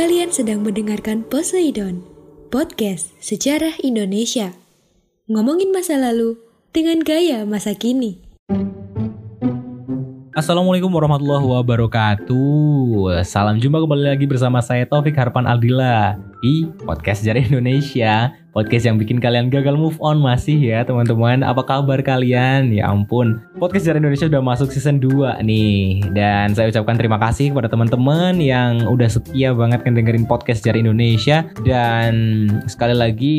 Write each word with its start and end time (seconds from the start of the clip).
Kalian 0.00 0.32
sedang 0.32 0.64
mendengarkan 0.64 1.20
Poseidon, 1.28 2.00
podcast 2.48 3.12
sejarah 3.20 3.76
Indonesia. 3.84 4.56
Ngomongin 5.28 5.76
masa 5.76 6.00
lalu 6.00 6.40
dengan 6.72 7.04
gaya 7.04 7.44
masa 7.44 7.76
kini. 7.76 8.16
Assalamualaikum 10.32 10.88
warahmatullahi 10.88 11.44
wabarakatuh 11.44 13.20
Salam 13.28 13.60
jumpa 13.60 13.76
kembali 13.76 14.16
lagi 14.16 14.24
bersama 14.24 14.64
saya 14.64 14.88
Taufik 14.88 15.12
Harpan 15.12 15.44
Aldila 15.44 16.16
Di 16.40 16.64
Podcast 16.80 17.20
Sejarah 17.20 17.44
Indonesia 17.44 18.32
Podcast 18.50 18.82
yang 18.82 18.98
bikin 18.98 19.22
kalian 19.22 19.46
gagal 19.46 19.78
move 19.78 19.94
on 20.02 20.18
masih 20.18 20.58
ya 20.58 20.82
teman-teman. 20.82 21.46
Apa 21.46 21.62
kabar 21.62 22.02
kalian? 22.02 22.74
Ya 22.74 22.90
ampun. 22.90 23.38
Podcast 23.62 23.86
Sejarah 23.86 24.02
Indonesia 24.02 24.26
udah 24.26 24.42
masuk 24.42 24.74
season 24.74 24.98
2 24.98 25.38
nih. 25.46 26.02
Dan 26.10 26.50
saya 26.58 26.66
ucapkan 26.66 26.98
terima 26.98 27.14
kasih 27.22 27.54
kepada 27.54 27.70
teman-teman 27.70 28.42
Yang 28.42 28.90
udah 28.90 29.06
setia 29.06 29.54
banget 29.54 29.86
dengerin 29.86 30.26
Podcast 30.26 30.66
Sejarah 30.66 30.82
Indonesia. 30.82 31.46
Dan 31.62 32.14
sekali 32.66 32.98
lagi 32.98 33.36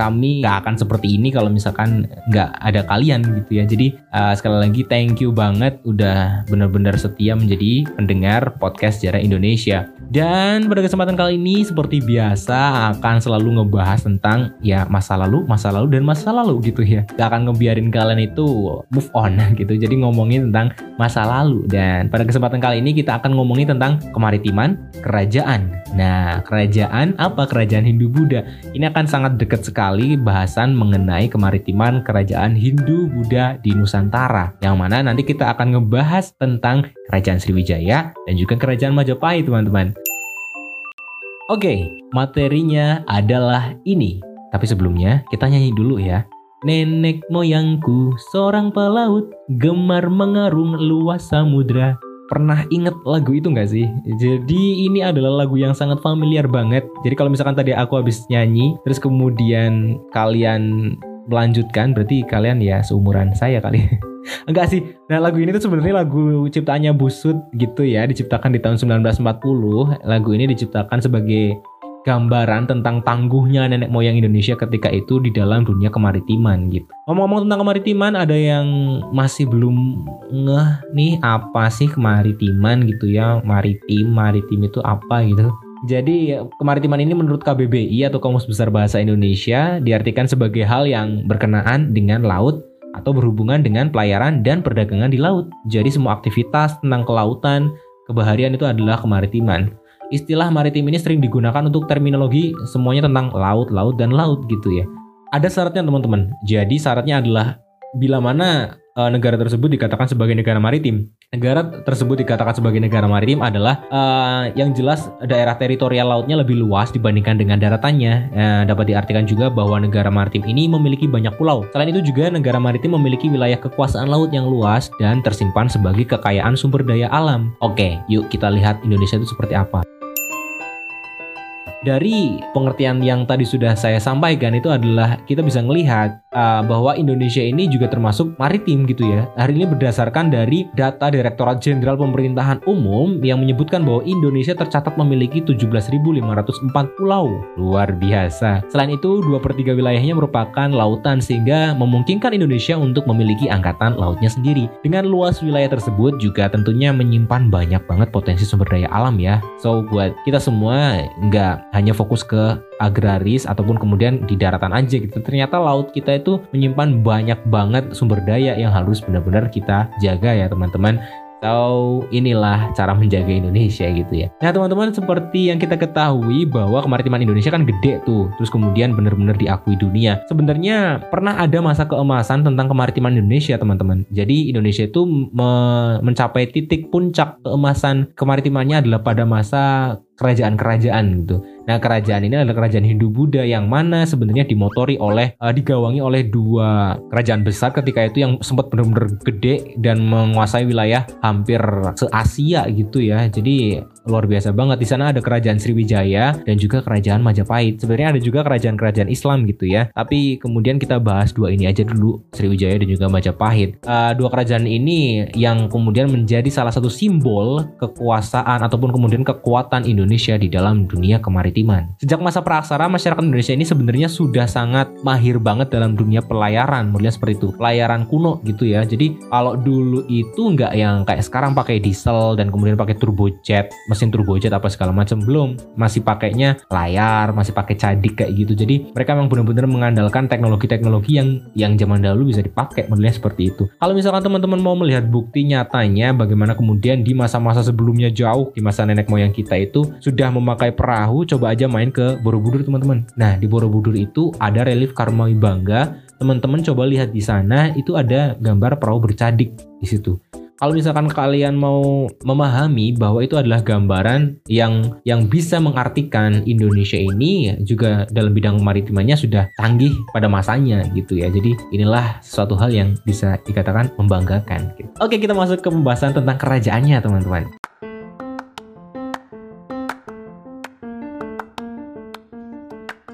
kami 0.00 0.40
gak 0.40 0.64
akan 0.64 0.80
seperti 0.80 1.20
ini 1.20 1.28
Kalau 1.28 1.52
misalkan 1.52 2.08
gak 2.32 2.56
ada 2.56 2.88
kalian 2.88 3.20
gitu 3.44 3.60
ya. 3.60 3.68
Jadi 3.68 4.00
uh, 4.16 4.32
sekali 4.32 4.64
lagi 4.64 4.80
thank 4.88 5.20
you 5.20 5.28
banget 5.28 5.76
Udah 5.84 6.48
benar-benar 6.48 6.96
setia 6.96 7.36
menjadi 7.36 7.84
pendengar 8.00 8.56
Podcast 8.56 9.04
Sejarah 9.04 9.20
Indonesia. 9.20 9.92
Dan 10.08 10.72
pada 10.72 10.80
kesempatan 10.80 11.20
kali 11.20 11.36
ini 11.36 11.68
seperti 11.68 12.00
biasa 12.00 12.92
akan 12.96 13.20
selalu 13.20 13.60
ngebahas 13.60 14.00
tentang 14.08 14.54
ya 14.64 14.88
masa 14.88 15.20
lalu, 15.20 15.44
masa 15.44 15.68
lalu 15.68 16.00
dan 16.00 16.02
masa 16.08 16.32
lalu 16.32 16.72
gitu 16.72 16.80
ya. 16.80 17.04
Gak 17.14 17.28
akan 17.28 17.52
ngebiarin 17.52 17.92
kalian 17.92 18.18
itu 18.24 18.44
move 18.88 19.10
on 19.12 19.36
gitu. 19.60 19.76
Jadi 19.76 20.00
ngomongin 20.00 20.50
tentang 20.50 20.72
masa 20.96 21.28
lalu 21.28 21.68
dan 21.68 22.08
pada 22.08 22.24
kesempatan 22.24 22.58
kali 22.58 22.80
ini 22.80 22.96
kita 22.96 23.20
akan 23.20 23.36
ngomongin 23.36 23.76
tentang 23.76 24.00
kemaritiman 24.16 24.80
kerajaan. 25.04 25.84
Nah, 25.92 26.40
kerajaan 26.42 27.14
apa? 27.20 27.44
Kerajaan 27.44 27.84
Hindu 27.84 28.08
Buddha. 28.08 28.42
Ini 28.72 28.90
akan 28.90 29.04
sangat 29.06 29.36
dekat 29.36 29.62
sekali 29.62 30.16
bahasan 30.16 30.72
mengenai 30.74 31.28
kemaritiman 31.28 32.02
kerajaan 32.02 32.56
Hindu 32.56 33.06
Buddha 33.12 33.60
di 33.60 33.76
Nusantara. 33.76 34.56
Yang 34.64 34.76
mana 34.80 35.04
nanti 35.04 35.22
kita 35.22 35.52
akan 35.54 35.78
ngebahas 35.78 36.34
tentang 36.40 36.88
kerajaan 37.12 37.38
Sriwijaya 37.38 38.16
dan 38.16 38.34
juga 38.34 38.56
kerajaan 38.56 38.96
Majapahit, 38.96 39.44
teman-teman. 39.44 39.92
Oke, 41.52 41.92
materinya 42.16 43.04
adalah 43.04 43.76
ini. 43.84 44.33
Tapi 44.54 44.70
sebelumnya 44.70 45.26
kita 45.34 45.50
nyanyi 45.50 45.74
dulu 45.74 45.98
ya. 45.98 46.22
Nenek 46.62 47.26
moyangku 47.28 48.14
seorang 48.30 48.70
pelaut 48.70 49.26
gemar 49.58 50.06
mengarung 50.06 50.78
luas 50.78 51.26
samudra. 51.26 51.98
Pernah 52.30 52.64
inget 52.72 52.94
lagu 53.04 53.36
itu 53.36 53.52
nggak 53.52 53.68
sih? 53.68 53.84
Jadi 54.16 54.88
ini 54.88 55.04
adalah 55.04 55.44
lagu 55.44 55.60
yang 55.60 55.76
sangat 55.76 56.00
familiar 56.00 56.48
banget. 56.48 56.86
Jadi 57.04 57.14
kalau 57.18 57.28
misalkan 57.28 57.52
tadi 57.58 57.76
aku 57.76 58.00
habis 58.00 58.24
nyanyi, 58.32 58.78
terus 58.86 58.96
kemudian 58.96 60.00
kalian 60.14 60.96
melanjutkan, 61.28 61.92
berarti 61.92 62.24
kalian 62.24 62.64
ya 62.64 62.80
seumuran 62.80 63.36
saya 63.36 63.60
kali. 63.60 63.84
Enggak 64.48 64.72
sih. 64.72 64.80
Nah, 65.12 65.20
lagu 65.20 65.36
ini 65.36 65.52
tuh 65.52 65.68
sebenarnya 65.68 66.00
lagu 66.00 66.48
ciptaannya 66.48 66.96
Busut 66.96 67.36
gitu 67.60 67.84
ya, 67.84 68.08
diciptakan 68.08 68.56
di 68.56 68.60
tahun 68.60 68.80
1940. 68.80 69.20
Lagu 70.00 70.30
ini 70.32 70.48
diciptakan 70.48 70.98
sebagai 71.04 71.60
gambaran 72.04 72.68
tentang 72.68 73.00
tangguhnya 73.00 73.64
nenek 73.64 73.88
moyang 73.88 74.20
Indonesia 74.20 74.52
ketika 74.54 74.92
itu 74.92 75.18
di 75.24 75.32
dalam 75.32 75.64
dunia 75.64 75.88
kemaritiman 75.88 76.68
gitu. 76.68 76.84
Ngomong-ngomong 77.08 77.48
tentang 77.48 77.60
kemaritiman, 77.64 78.12
ada 78.12 78.36
yang 78.36 78.66
masih 79.10 79.48
belum 79.48 80.04
ngeh 80.28 80.68
nih 80.92 81.12
apa 81.24 81.72
sih 81.72 81.88
kemaritiman 81.88 82.84
gitu 82.84 83.08
ya, 83.08 83.40
maritim, 83.42 84.12
maritim 84.12 84.68
itu 84.68 84.84
apa 84.84 85.24
gitu. 85.24 85.48
Jadi 85.84 86.32
kemaritiman 86.60 87.00
ini 87.00 87.12
menurut 87.12 87.44
KBBI 87.44 88.08
atau 88.08 88.16
Kamus 88.16 88.48
Besar 88.48 88.72
Bahasa 88.72 89.00
Indonesia 89.00 89.80
diartikan 89.80 90.24
sebagai 90.24 90.64
hal 90.64 90.88
yang 90.88 91.28
berkenaan 91.28 91.92
dengan 91.92 92.24
laut 92.24 92.64
atau 92.96 93.10
berhubungan 93.12 93.60
dengan 93.60 93.90
pelayaran 93.92 94.40
dan 94.40 94.64
perdagangan 94.64 95.12
di 95.12 95.20
laut. 95.20 95.50
Jadi 95.68 95.92
semua 95.92 96.16
aktivitas 96.16 96.80
tentang 96.80 97.04
kelautan, 97.04 97.74
kebaharian 98.08 98.56
itu 98.56 98.64
adalah 98.64 98.96
kemaritiman. 98.96 99.76
Istilah 100.12 100.52
maritim 100.52 100.84
ini 100.92 101.00
sering 101.00 101.20
digunakan 101.24 101.64
untuk 101.64 101.88
terminologi 101.88 102.52
semuanya 102.68 103.08
tentang 103.08 103.32
laut, 103.32 103.72
laut, 103.72 103.96
dan 103.96 104.12
laut 104.12 104.44
gitu 104.52 104.82
ya. 104.82 104.84
Ada 105.32 105.48
syaratnya 105.48 105.82
teman-teman. 105.82 106.30
Jadi 106.44 106.76
syaratnya 106.76 107.24
adalah 107.24 107.58
bila 107.96 108.20
mana 108.20 108.76
uh, 108.98 109.10
negara 109.10 109.36
tersebut 109.38 109.68
dikatakan 109.74 110.06
sebagai 110.10 110.34
negara 110.34 110.58
maritim. 110.62 111.10
Negara 111.34 111.66
tersebut 111.82 112.22
dikatakan 112.22 112.54
sebagai 112.54 112.78
negara 112.78 113.10
maritim 113.10 113.42
adalah 113.42 113.82
uh, 113.90 114.50
yang 114.54 114.70
jelas 114.70 115.10
daerah 115.26 115.58
teritorial 115.58 116.06
lautnya 116.06 116.38
lebih 116.38 116.58
luas 116.58 116.94
dibandingkan 116.94 117.38
dengan 117.38 117.58
daratannya. 117.58 118.30
Uh, 118.34 118.62
dapat 118.66 118.94
diartikan 118.94 119.26
juga 119.26 119.50
bahwa 119.50 119.82
negara 119.82 120.08
maritim 120.08 120.46
ini 120.46 120.70
memiliki 120.70 121.10
banyak 121.10 121.34
pulau. 121.34 121.66
Selain 121.74 121.90
itu 121.90 122.00
juga 122.02 122.30
negara 122.30 122.62
maritim 122.62 122.94
memiliki 122.94 123.26
wilayah 123.26 123.58
kekuasaan 123.58 124.06
laut 124.06 124.30
yang 124.30 124.46
luas 124.46 124.88
dan 125.02 125.20
tersimpan 125.20 125.66
sebagai 125.66 126.06
kekayaan 126.06 126.54
sumber 126.54 126.86
daya 126.86 127.10
alam. 127.10 127.52
Oke, 127.60 127.98
yuk 128.06 128.30
kita 128.30 128.48
lihat 128.50 128.80
Indonesia 128.86 129.18
itu 129.18 129.28
seperti 129.28 129.58
apa 129.58 129.84
dari 131.84 132.40
pengertian 132.56 133.04
yang 133.04 133.28
tadi 133.28 133.44
sudah 133.44 133.76
saya 133.76 134.00
sampaikan 134.00 134.56
itu 134.56 134.72
adalah 134.72 135.20
kita 135.28 135.44
bisa 135.44 135.60
melihat 135.60 136.24
uh, 136.32 136.64
bahwa 136.64 136.96
Indonesia 136.96 137.44
ini 137.44 137.68
juga 137.68 137.92
termasuk 137.92 138.34
maritim 138.40 138.88
gitu 138.88 139.04
ya. 139.04 139.28
Hari 139.36 139.52
ini 139.54 139.68
berdasarkan 139.68 140.32
dari 140.32 140.66
data 140.72 141.12
Direktorat 141.12 141.60
Jenderal 141.60 142.00
Pemerintahan 142.00 142.64
Umum 142.64 143.20
yang 143.20 143.44
menyebutkan 143.44 143.84
bahwa 143.84 144.00
Indonesia 144.08 144.56
tercatat 144.56 144.96
memiliki 144.96 145.44
17.504 145.44 146.96
pulau. 146.96 147.28
Luar 147.60 147.92
biasa. 147.92 148.64
Selain 148.72 148.90
itu, 148.96 149.20
2 149.22 149.44
per 149.44 149.52
3 149.52 149.76
wilayahnya 149.76 150.16
merupakan 150.16 150.68
lautan 150.72 151.20
sehingga 151.20 151.76
memungkinkan 151.76 152.32
Indonesia 152.32 152.74
untuk 152.74 153.04
memiliki 153.04 153.52
angkatan 153.52 153.94
lautnya 154.00 154.32
sendiri. 154.32 154.66
Dengan 154.80 155.04
luas 155.04 155.44
wilayah 155.44 155.68
tersebut 155.68 156.16
juga 156.16 156.48
tentunya 156.48 156.90
menyimpan 156.90 157.52
banyak 157.52 157.84
banget 157.84 158.08
potensi 158.08 158.48
sumber 158.48 158.66
daya 158.72 158.88
alam 158.88 159.20
ya. 159.20 159.44
So, 159.60 159.84
buat 159.84 160.16
kita 160.24 160.40
semua 160.40 161.04
nggak 161.28 161.73
hanya 161.74 161.90
fokus 161.90 162.22
ke 162.22 162.56
agraris 162.78 163.44
ataupun 163.50 163.76
kemudian 163.76 164.22
di 164.30 164.38
daratan 164.38 164.70
aja 164.70 164.96
gitu. 165.02 165.18
Ternyata 165.18 165.58
laut 165.58 165.90
kita 165.90 166.22
itu 166.22 166.38
menyimpan 166.54 167.02
banyak 167.02 167.40
banget 167.50 167.90
sumber 167.90 168.22
daya 168.22 168.54
yang 168.54 168.70
harus 168.70 169.02
benar-benar 169.02 169.50
kita 169.50 169.90
jaga 169.98 170.30
ya 170.30 170.46
teman-teman. 170.46 171.02
So 171.44 172.08
inilah 172.08 172.72
cara 172.72 172.96
menjaga 172.96 173.28
Indonesia 173.28 173.84
gitu 173.84 174.14
ya. 174.16 174.32
Nah 174.40 174.48
teman-teman 174.48 174.96
seperti 174.96 175.52
yang 175.52 175.60
kita 175.60 175.76
ketahui 175.76 176.48
bahwa 176.48 176.80
kemaritiman 176.80 177.20
Indonesia 177.20 177.52
kan 177.52 177.68
gede 177.68 178.00
tuh, 178.08 178.32
terus 178.40 178.48
kemudian 178.48 178.96
benar-benar 178.96 179.36
diakui 179.36 179.76
dunia. 179.76 180.24
Sebenarnya 180.24 181.04
pernah 181.12 181.36
ada 181.36 181.60
masa 181.60 181.84
keemasan 181.84 182.48
tentang 182.48 182.72
kemaritiman 182.72 183.12
Indonesia 183.12 183.60
teman-teman. 183.60 184.08
Jadi 184.08 184.48
Indonesia 184.48 184.88
itu 184.88 185.04
me 185.04 185.52
mencapai 186.00 186.48
titik 186.48 186.88
puncak 186.88 187.36
keemasan 187.44 188.16
kemaritimannya 188.16 188.80
adalah 188.80 189.04
pada 189.04 189.28
masa 189.28 189.62
kerajaan-kerajaan 190.18 191.04
gitu. 191.24 191.36
Nah, 191.64 191.80
kerajaan 191.80 192.28
ini 192.28 192.36
adalah 192.36 192.60
kerajaan 192.60 192.84
Hindu 192.84 193.08
Buddha 193.08 193.40
yang 193.40 193.72
mana 193.72 194.04
sebenarnya 194.04 194.44
dimotori 194.44 195.00
oleh 195.00 195.32
uh, 195.40 195.48
digawangi 195.48 196.04
oleh 196.04 196.28
dua 196.28 197.00
kerajaan 197.08 197.40
besar 197.40 197.72
ketika 197.72 198.04
itu 198.04 198.20
yang 198.20 198.36
sempat 198.44 198.68
benar-benar 198.68 199.08
gede 199.24 199.74
dan 199.80 200.04
menguasai 200.04 200.68
wilayah 200.68 201.08
hampir 201.24 201.60
se-Asia 201.96 202.68
gitu 202.68 203.00
ya. 203.00 203.26
Jadi 203.32 203.80
luar 204.04 204.28
biasa 204.28 204.52
banget 204.52 204.78
di 204.80 204.86
sana 204.88 205.10
ada 205.10 205.20
kerajaan 205.24 205.56
Sriwijaya 205.56 206.36
dan 206.44 206.56
juga 206.60 206.84
kerajaan 206.84 207.24
Majapahit. 207.24 207.80
Sebenarnya 207.80 208.16
ada 208.16 208.20
juga 208.20 208.44
kerajaan-kerajaan 208.44 209.08
Islam 209.08 209.48
gitu 209.48 209.64
ya. 209.64 209.88
Tapi 209.92 210.36
kemudian 210.38 210.76
kita 210.76 211.00
bahas 211.00 211.32
dua 211.32 211.50
ini 211.52 211.64
aja 211.64 211.82
dulu, 211.82 212.20
Sriwijaya 212.36 212.76
dan 212.76 212.88
juga 212.88 213.06
Majapahit. 213.08 213.80
Uh, 213.84 214.12
dua 214.16 214.28
kerajaan 214.28 214.68
ini 214.68 215.28
yang 215.32 215.72
kemudian 215.72 216.12
menjadi 216.12 216.46
salah 216.52 216.72
satu 216.72 216.92
simbol 216.92 217.64
kekuasaan 217.80 218.60
ataupun 218.64 218.92
kemudian 218.92 219.24
kekuatan 219.24 219.88
Indonesia 219.88 220.36
di 220.36 220.52
dalam 220.52 220.84
dunia 220.84 221.18
kemaritiman. 221.18 221.96
Sejak 221.96 222.20
masa 222.20 222.44
praksara, 222.44 222.86
masyarakat 222.86 223.24
Indonesia 223.24 223.56
ini 223.56 223.64
sebenarnya 223.64 224.08
sudah 224.12 224.44
sangat 224.44 224.92
mahir 225.00 225.40
banget 225.40 225.72
dalam 225.72 225.96
dunia 225.96 226.20
pelayaran, 226.20 226.92
modelnya 226.92 227.16
seperti 227.16 227.40
itu, 227.40 227.48
pelayaran 227.56 228.04
kuno 228.04 228.44
gitu 228.44 228.68
ya. 228.68 228.84
Jadi 228.84 229.16
kalau 229.32 229.56
dulu 229.56 230.04
itu 230.12 230.42
nggak 230.54 230.72
yang 230.76 231.08
kayak 231.08 231.24
sekarang 231.24 231.56
pakai 231.56 231.80
diesel 231.80 232.36
dan 232.36 232.52
kemudian 232.52 232.76
pakai 232.76 232.96
turbojet, 233.00 233.72
mesin 233.94 234.10
turbojet 234.10 234.50
apa 234.50 234.66
segala 234.66 234.90
macam 234.90 235.22
belum, 235.22 235.54
masih 235.78 236.02
pakainya 236.02 236.58
layar, 236.66 237.30
masih 237.30 237.54
pakai 237.54 237.78
cadik 237.78 238.18
kayak 238.18 238.34
gitu. 238.34 238.58
Jadi 238.58 238.90
mereka 238.90 239.14
memang 239.14 239.30
benar-benar 239.30 239.70
mengandalkan 239.70 240.26
teknologi-teknologi 240.26 241.14
yang 241.14 241.28
yang 241.54 241.72
zaman 241.78 242.02
dahulu 242.02 242.34
bisa 242.34 242.42
dipakai 242.42 242.90
modelnya 242.90 243.14
seperti 243.14 243.54
itu. 243.54 243.70
Kalau 243.78 243.94
misalkan 243.94 244.26
teman-teman 244.26 244.58
mau 244.58 244.74
melihat 244.74 245.06
bukti 245.06 245.46
nyatanya 245.46 246.10
bagaimana 246.10 246.58
kemudian 246.58 247.06
di 247.06 247.14
masa-masa 247.14 247.62
sebelumnya 247.62 248.10
jauh 248.10 248.50
di 248.50 248.58
masa 248.58 248.82
nenek 248.82 249.06
moyang 249.06 249.30
kita 249.30 249.54
itu 249.54 249.86
sudah 250.02 250.34
memakai 250.34 250.74
perahu, 250.74 251.22
coba 251.22 251.54
aja 251.54 251.70
main 251.70 251.94
ke 251.94 252.18
Borobudur 252.18 252.66
teman-teman. 252.66 253.06
Nah, 253.14 253.38
di 253.38 253.46
Borobudur 253.46 253.94
itu 253.94 254.34
ada 254.42 254.66
relief 254.66 254.90
Karma 254.90 255.30
Bangga. 255.30 256.02
Teman-teman 256.18 256.62
coba 256.66 256.82
lihat 256.88 257.14
di 257.14 257.22
sana 257.22 257.70
itu 257.78 257.94
ada 257.94 258.34
gambar 258.38 258.82
perahu 258.82 259.02
bercadik 259.02 259.54
di 259.78 259.86
situ 259.86 260.33
kalau 260.64 260.80
misalkan 260.80 261.12
kalian 261.12 261.60
mau 261.60 262.08
memahami 262.24 262.96
bahwa 262.96 263.20
itu 263.20 263.36
adalah 263.36 263.60
gambaran 263.60 264.40
yang 264.48 264.96
yang 265.04 265.28
bisa 265.28 265.60
mengartikan 265.60 266.40
Indonesia 266.48 266.96
ini 266.96 267.52
juga 267.68 268.08
dalam 268.08 268.32
bidang 268.32 268.64
maritimannya 268.64 269.12
sudah 269.12 269.52
canggih 269.60 269.92
pada 270.16 270.24
masanya 270.24 270.80
gitu 270.96 271.20
ya. 271.20 271.28
Jadi 271.28 271.52
inilah 271.68 272.16
suatu 272.24 272.56
hal 272.56 272.72
yang 272.72 272.96
bisa 273.04 273.36
dikatakan 273.44 273.92
membanggakan. 274.00 274.72
Gitu. 274.80 274.88
Oke 275.04 275.20
kita 275.20 275.36
masuk 275.36 275.60
ke 275.60 275.68
pembahasan 275.68 276.16
tentang 276.16 276.40
kerajaannya 276.40 276.96
teman-teman. 276.96 277.44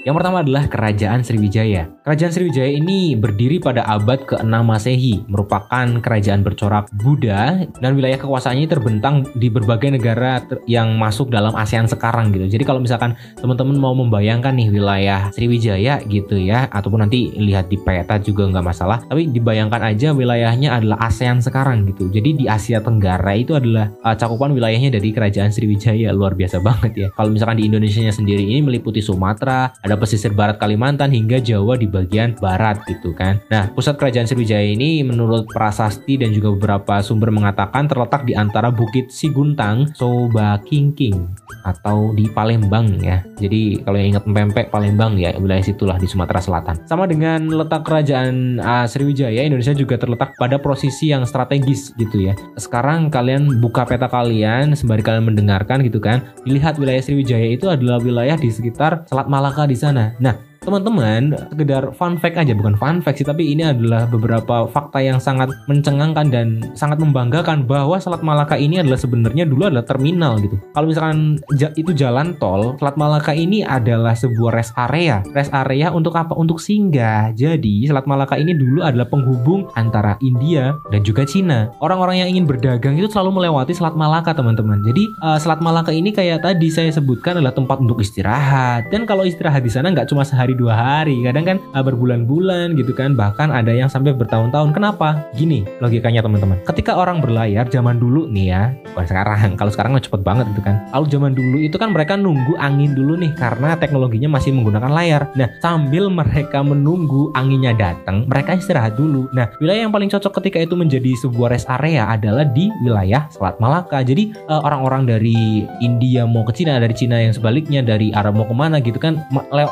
Yang 0.00 0.14
pertama 0.16 0.40
adalah 0.40 0.64
Kerajaan 0.64 1.20
Sriwijaya. 1.20 1.92
Kerajaan 2.00 2.32
Sriwijaya 2.32 2.72
ini 2.72 3.12
berdiri 3.20 3.60
pada 3.60 3.84
abad 3.84 4.24
ke-6 4.24 4.48
Masehi, 4.64 5.20
merupakan 5.28 5.84
kerajaan 6.00 6.40
bercorak 6.40 6.88
Buddha 6.96 7.68
dan 7.68 7.92
wilayah 7.92 8.16
kekuasaannya 8.16 8.64
terbentang 8.64 9.28
di 9.36 9.52
berbagai 9.52 9.92
negara 9.92 10.40
yang 10.64 10.96
masuk 10.96 11.28
dalam 11.28 11.52
ASEAN 11.52 11.84
sekarang 11.84 12.32
gitu. 12.32 12.48
Jadi 12.48 12.64
kalau 12.64 12.80
misalkan 12.80 13.12
teman-teman 13.44 13.76
mau 13.76 13.92
membayangkan 13.92 14.56
nih 14.56 14.72
wilayah 14.72 15.28
Sriwijaya 15.36 16.00
gitu 16.08 16.40
ya, 16.40 16.64
ataupun 16.72 17.04
nanti 17.04 17.36
lihat 17.36 17.68
di 17.68 17.76
peta 17.76 18.16
juga 18.16 18.48
nggak 18.48 18.64
masalah, 18.64 19.04
tapi 19.04 19.28
dibayangkan 19.28 19.84
aja 19.84 20.16
wilayahnya 20.16 20.80
adalah 20.80 20.96
ASEAN 21.12 21.44
sekarang 21.44 21.84
gitu. 21.92 22.08
Jadi 22.08 22.40
di 22.40 22.44
Asia 22.48 22.80
Tenggara 22.80 23.36
itu 23.36 23.52
adalah 23.52 23.92
uh, 24.00 24.16
cakupan 24.16 24.56
wilayahnya 24.56 24.96
dari 24.96 25.12
Kerajaan 25.12 25.52
Sriwijaya 25.52 26.08
luar 26.16 26.32
biasa 26.32 26.56
banget 26.64 26.92
ya. 26.96 27.08
Kalau 27.12 27.28
misalkan 27.28 27.60
di 27.60 27.68
Indonesia 27.68 28.08
sendiri 28.08 28.48
ini 28.48 28.64
meliputi 28.64 29.04
Sumatera, 29.04 29.68
ada 29.90 29.98
pesisir 29.98 30.30
barat 30.30 30.54
Kalimantan 30.54 31.10
hingga 31.10 31.42
Jawa 31.42 31.74
di 31.74 31.90
bagian 31.90 32.38
barat 32.38 32.78
gitu 32.86 33.10
kan. 33.10 33.42
Nah, 33.50 33.74
pusat 33.74 33.98
kerajaan 33.98 34.30
Sriwijaya 34.30 34.70
ini 34.70 35.02
menurut 35.02 35.50
prasasti 35.50 36.14
dan 36.14 36.30
juga 36.30 36.54
beberapa 36.54 37.02
sumber 37.02 37.34
mengatakan 37.34 37.90
terletak 37.90 38.22
di 38.22 38.38
antara 38.38 38.70
Bukit 38.70 39.10
Siguntang, 39.10 39.90
Soba 39.98 40.62
Kingking 40.62 41.26
atau 41.66 42.14
di 42.14 42.30
Palembang 42.30 43.02
ya. 43.02 43.18
Jadi 43.42 43.82
kalau 43.82 43.98
yang 43.98 44.14
ingat 44.14 44.24
pempek 44.30 44.70
Palembang 44.70 45.18
ya 45.18 45.34
wilayah 45.34 45.64
situlah 45.66 45.98
di 45.98 46.06
Sumatera 46.06 46.38
Selatan. 46.38 46.86
Sama 46.86 47.10
dengan 47.10 47.50
letak 47.50 47.82
kerajaan 47.82 48.62
uh, 48.62 48.86
Sriwijaya, 48.86 49.42
Indonesia 49.42 49.74
juga 49.74 49.98
terletak 49.98 50.38
pada 50.38 50.62
posisi 50.62 51.10
yang 51.10 51.26
strategis 51.26 51.90
gitu 51.98 52.30
ya. 52.30 52.38
Sekarang 52.54 53.10
kalian 53.10 53.58
buka 53.58 53.82
peta 53.82 54.06
kalian 54.06 54.78
sembari 54.78 55.02
kalian 55.02 55.34
mendengarkan 55.34 55.82
gitu 55.82 55.98
kan, 55.98 56.22
dilihat 56.46 56.78
wilayah 56.78 57.02
Sriwijaya 57.02 57.58
itu 57.58 57.66
adalah 57.66 57.98
wilayah 57.98 58.38
di 58.38 58.54
sekitar 58.54 59.02
Selat 59.10 59.26
Malaka 59.26 59.66
di 59.66 59.79
sana. 59.80 60.12
Nah, 60.20 60.36
teman-teman 60.60 61.34
sekedar 61.52 61.92
fun 61.96 62.20
fact 62.20 62.36
aja 62.36 62.52
bukan 62.52 62.76
fun 62.76 63.00
fact 63.00 63.20
sih 63.20 63.26
tapi 63.26 63.52
ini 63.52 63.64
adalah 63.64 64.04
beberapa 64.04 64.68
fakta 64.68 65.00
yang 65.00 65.16
sangat 65.16 65.48
mencengangkan 65.64 66.26
dan 66.28 66.60
sangat 66.76 67.00
membanggakan 67.00 67.64
bahwa 67.64 67.96
Selat 67.96 68.20
Malaka 68.20 68.60
ini 68.60 68.80
adalah 68.80 69.00
sebenarnya 69.00 69.48
dulu 69.48 69.68
adalah 69.68 69.84
terminal 69.84 70.36
gitu. 70.40 70.56
Kalau 70.76 70.86
misalkan 70.88 71.40
itu 71.76 71.90
jalan 71.96 72.36
tol 72.36 72.76
Selat 72.76 72.96
Malaka 73.00 73.32
ini 73.32 73.64
adalah 73.64 74.12
sebuah 74.12 74.52
rest 74.56 74.72
area. 74.76 75.24
Rest 75.32 75.52
area 75.52 75.92
untuk 75.92 76.14
apa? 76.16 76.36
Untuk 76.36 76.60
singgah. 76.60 77.32
Jadi 77.32 77.88
Selat 77.88 78.04
Malaka 78.04 78.36
ini 78.36 78.52
dulu 78.52 78.84
adalah 78.84 79.08
penghubung 79.08 79.68
antara 79.74 80.20
India 80.20 80.76
dan 80.92 81.00
juga 81.00 81.24
Cina. 81.24 81.72
Orang-orang 81.80 82.24
yang 82.24 82.28
ingin 82.36 82.44
berdagang 82.44 82.96
itu 83.00 83.08
selalu 83.08 83.40
melewati 83.40 83.72
Selat 83.72 83.96
Malaka 83.96 84.36
teman-teman. 84.36 84.84
Jadi 84.84 85.08
uh, 85.24 85.38
Selat 85.40 85.64
Malaka 85.64 85.90
ini 85.90 86.12
kayak 86.12 86.44
tadi 86.44 86.68
saya 86.68 86.92
sebutkan 86.92 87.40
adalah 87.40 87.54
tempat 87.54 87.80
untuk 87.80 88.00
istirahat. 88.00 88.88
Dan 88.92 89.08
kalau 89.08 89.24
istirahat 89.24 89.64
di 89.64 89.72
sana 89.72 89.88
nggak 89.92 90.08
cuma 90.10 90.26
sehari 90.26 90.49
hari 90.50 90.58
dua 90.58 90.74
hari. 90.74 91.16
Kadang 91.22 91.44
kan 91.46 91.56
uh, 91.78 91.84
berbulan-bulan 91.86 92.74
gitu 92.74 92.90
kan. 92.90 93.14
Bahkan 93.14 93.54
ada 93.54 93.70
yang 93.70 93.86
sampai 93.86 94.10
bertahun-tahun. 94.10 94.74
Kenapa? 94.74 95.22
Gini 95.38 95.62
logikanya 95.78 96.26
teman-teman. 96.26 96.58
Ketika 96.66 96.98
orang 96.98 97.22
berlayar 97.22 97.70
zaman 97.70 98.02
dulu 98.02 98.26
nih 98.26 98.46
ya 98.50 98.62
bukan 98.90 99.06
sekarang. 99.06 99.38
Kalau 99.60 99.70
sekarang 99.70 99.94
cepet 100.02 100.26
banget 100.26 100.50
gitu 100.50 100.62
kan. 100.66 100.82
Kalau 100.90 101.06
zaman 101.06 101.38
dulu 101.38 101.62
itu 101.62 101.78
kan 101.78 101.94
mereka 101.94 102.18
nunggu 102.18 102.58
angin 102.58 102.98
dulu 102.98 103.14
nih 103.14 103.30
karena 103.38 103.78
teknologinya 103.78 104.26
masih 104.34 104.50
menggunakan 104.50 104.90
layar. 104.90 105.22
Nah 105.38 105.46
sambil 105.62 106.10
mereka 106.10 106.66
menunggu 106.66 107.30
anginnya 107.38 107.70
datang 107.76 108.26
mereka 108.26 108.58
istirahat 108.58 108.98
dulu. 108.98 109.30
Nah 109.30 109.54
wilayah 109.62 109.86
yang 109.86 109.94
paling 109.94 110.10
cocok 110.10 110.42
ketika 110.42 110.58
itu 110.66 110.74
menjadi 110.74 111.14
sebuah 111.22 111.54
rest 111.54 111.70
area 111.70 112.10
adalah 112.10 112.42
di 112.42 112.66
wilayah 112.82 113.30
Selat 113.30 113.62
Malaka. 113.62 114.02
Jadi 114.02 114.34
uh, 114.50 114.66
orang-orang 114.66 115.06
dari 115.06 115.62
India 115.78 116.26
mau 116.26 116.42
ke 116.42 116.56
Cina 116.58 116.80
dari 116.80 116.96
Cina 116.96 117.22
yang 117.22 117.30
sebaliknya 117.30 117.84
dari 117.84 118.10
Arab 118.10 118.40
mau 118.40 118.48
ke 118.48 118.56
mana 118.56 118.80
gitu 118.80 118.96
kan 118.96 119.20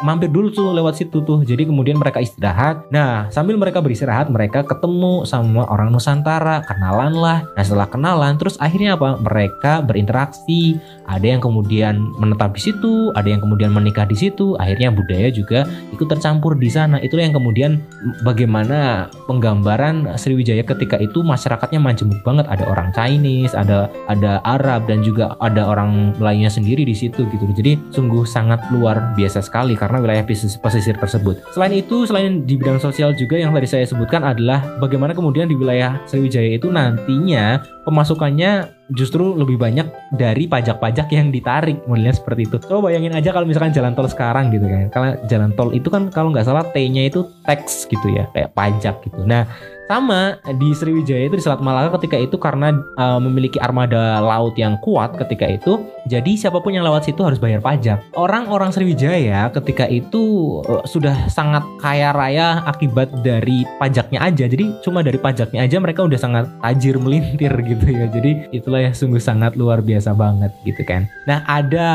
mampir 0.04 0.28
dulu 0.28 0.52
tuh 0.52 0.67
lewat 0.74 1.00
situ 1.00 1.22
tuh. 1.22 1.44
Jadi 1.44 1.68
kemudian 1.68 1.96
mereka 1.96 2.18
istirahat. 2.18 2.88
Nah, 2.92 3.28
sambil 3.32 3.56
mereka 3.56 3.80
beristirahat, 3.80 4.28
mereka 4.28 4.64
ketemu 4.66 5.24
sama 5.24 5.64
orang 5.68 5.94
Nusantara, 5.94 6.64
kenalan 6.66 7.14
lah. 7.16 7.44
Nah, 7.54 7.64
setelah 7.64 7.88
kenalan, 7.88 8.36
terus 8.36 8.58
akhirnya 8.60 8.98
apa? 8.98 9.20
Mereka 9.20 9.86
berinteraksi. 9.86 10.76
Ada 11.08 11.38
yang 11.38 11.40
kemudian 11.40 12.12
menetap 12.20 12.52
di 12.52 12.68
situ, 12.68 13.08
ada 13.16 13.24
yang 13.24 13.40
kemudian 13.40 13.72
menikah 13.72 14.04
di 14.04 14.12
situ. 14.12 14.52
Akhirnya 14.60 14.92
budaya 14.92 15.32
juga 15.32 15.64
ikut 15.94 16.04
tercampur 16.04 16.58
di 16.60 16.68
sana. 16.68 17.00
Itulah 17.00 17.24
yang 17.24 17.36
kemudian 17.36 17.80
bagaimana 18.26 19.08
penggambaran 19.24 20.04
Sriwijaya 20.20 20.60
ketika 20.68 21.00
itu 21.00 21.24
masyarakatnya 21.24 21.80
majemuk 21.80 22.20
banget. 22.20 22.44
Ada 22.52 22.68
orang 22.68 22.92
Chinese, 22.92 23.56
ada 23.56 23.88
ada 24.10 24.44
Arab 24.44 24.84
dan 24.84 25.00
juga 25.00 25.32
ada 25.40 25.64
orang 25.64 26.12
lainnya 26.20 26.52
sendiri 26.52 26.84
di 26.84 26.92
situ 26.92 27.24
gitu. 27.32 27.44
Jadi 27.56 27.80
sungguh 27.88 28.28
sangat 28.28 28.60
luar 28.68 29.16
biasa 29.16 29.40
sekali 29.40 29.78
karena 29.78 30.04
wilayah 30.04 30.24
bisnis 30.26 30.57
pesisir 30.60 30.98
tersebut. 30.98 31.40
Selain 31.54 31.72
itu, 31.72 32.04
selain 32.04 32.44
di 32.44 32.58
bidang 32.58 32.82
sosial 32.82 33.14
juga 33.14 33.38
yang 33.38 33.54
tadi 33.54 33.68
saya 33.70 33.84
sebutkan 33.86 34.26
adalah 34.26 34.78
bagaimana 34.82 35.14
kemudian 35.14 35.46
di 35.46 35.54
wilayah 35.54 36.02
Sriwijaya 36.04 36.58
itu 36.58 36.68
nantinya 36.68 37.62
pemasukannya 37.86 38.68
justru 38.92 39.36
lebih 39.36 39.60
banyak 39.60 39.88
dari 40.16 40.48
pajak-pajak 40.48 41.12
yang 41.12 41.28
ditarik 41.28 41.80
modelnya 41.84 42.16
seperti 42.16 42.48
itu. 42.48 42.56
Coba 42.66 42.88
bayangin 42.88 43.16
aja 43.16 43.32
kalau 43.32 43.44
misalkan 43.48 43.72
jalan 43.72 43.92
tol 43.92 44.08
sekarang 44.08 44.52
gitu 44.52 44.66
kan. 44.68 44.88
Kalau 44.92 45.08
jalan 45.28 45.50
tol 45.56 45.70
itu 45.72 45.88
kan 45.88 46.08
kalau 46.08 46.32
nggak 46.32 46.48
salah 46.48 46.64
T-nya 46.72 47.08
itu 47.08 47.28
tax 47.44 47.84
gitu 47.88 48.06
ya, 48.12 48.28
kayak 48.32 48.52
pajak 48.56 49.00
gitu. 49.04 49.24
Nah, 49.24 49.44
sama 49.88 50.36
di 50.60 50.76
Sriwijaya 50.76 51.32
itu 51.32 51.40
di 51.40 51.42
Selat 51.42 51.64
Malaka 51.64 51.96
ketika 51.96 52.20
itu 52.20 52.36
karena 52.36 52.76
uh, 53.00 53.16
memiliki 53.16 53.56
armada 53.56 54.20
laut 54.20 54.52
yang 54.60 54.76
kuat 54.84 55.16
ketika 55.16 55.48
itu, 55.48 55.80
jadi 56.04 56.36
siapa 56.36 56.60
pun 56.60 56.76
yang 56.76 56.84
lewat 56.84 57.08
situ 57.08 57.24
harus 57.24 57.40
bayar 57.40 57.64
pajak. 57.64 58.04
Orang-orang 58.12 58.68
Sriwijaya 58.68 59.48
ketika 59.56 59.88
itu 59.88 60.60
uh, 60.68 60.84
sudah 60.84 61.32
sangat 61.32 61.64
kaya 61.80 62.12
raya 62.12 62.60
akibat 62.68 63.08
dari 63.24 63.64
pajaknya 63.80 64.20
aja. 64.28 64.44
Jadi 64.44 64.76
cuma 64.84 65.00
dari 65.00 65.16
pajaknya 65.16 65.64
aja 65.64 65.80
mereka 65.80 66.04
udah 66.04 66.20
sangat 66.20 66.44
tajir 66.60 67.00
melintir 67.00 67.50
gitu 67.72 67.86
ya. 67.88 68.06
Jadi 68.12 68.52
itulah 68.52 68.84
yang 68.84 68.92
sungguh 68.92 69.20
sangat 69.20 69.56
luar 69.56 69.80
biasa 69.80 70.12
banget 70.12 70.52
gitu 70.68 70.84
kan. 70.84 71.08
Nah, 71.24 71.40
ada 71.48 71.90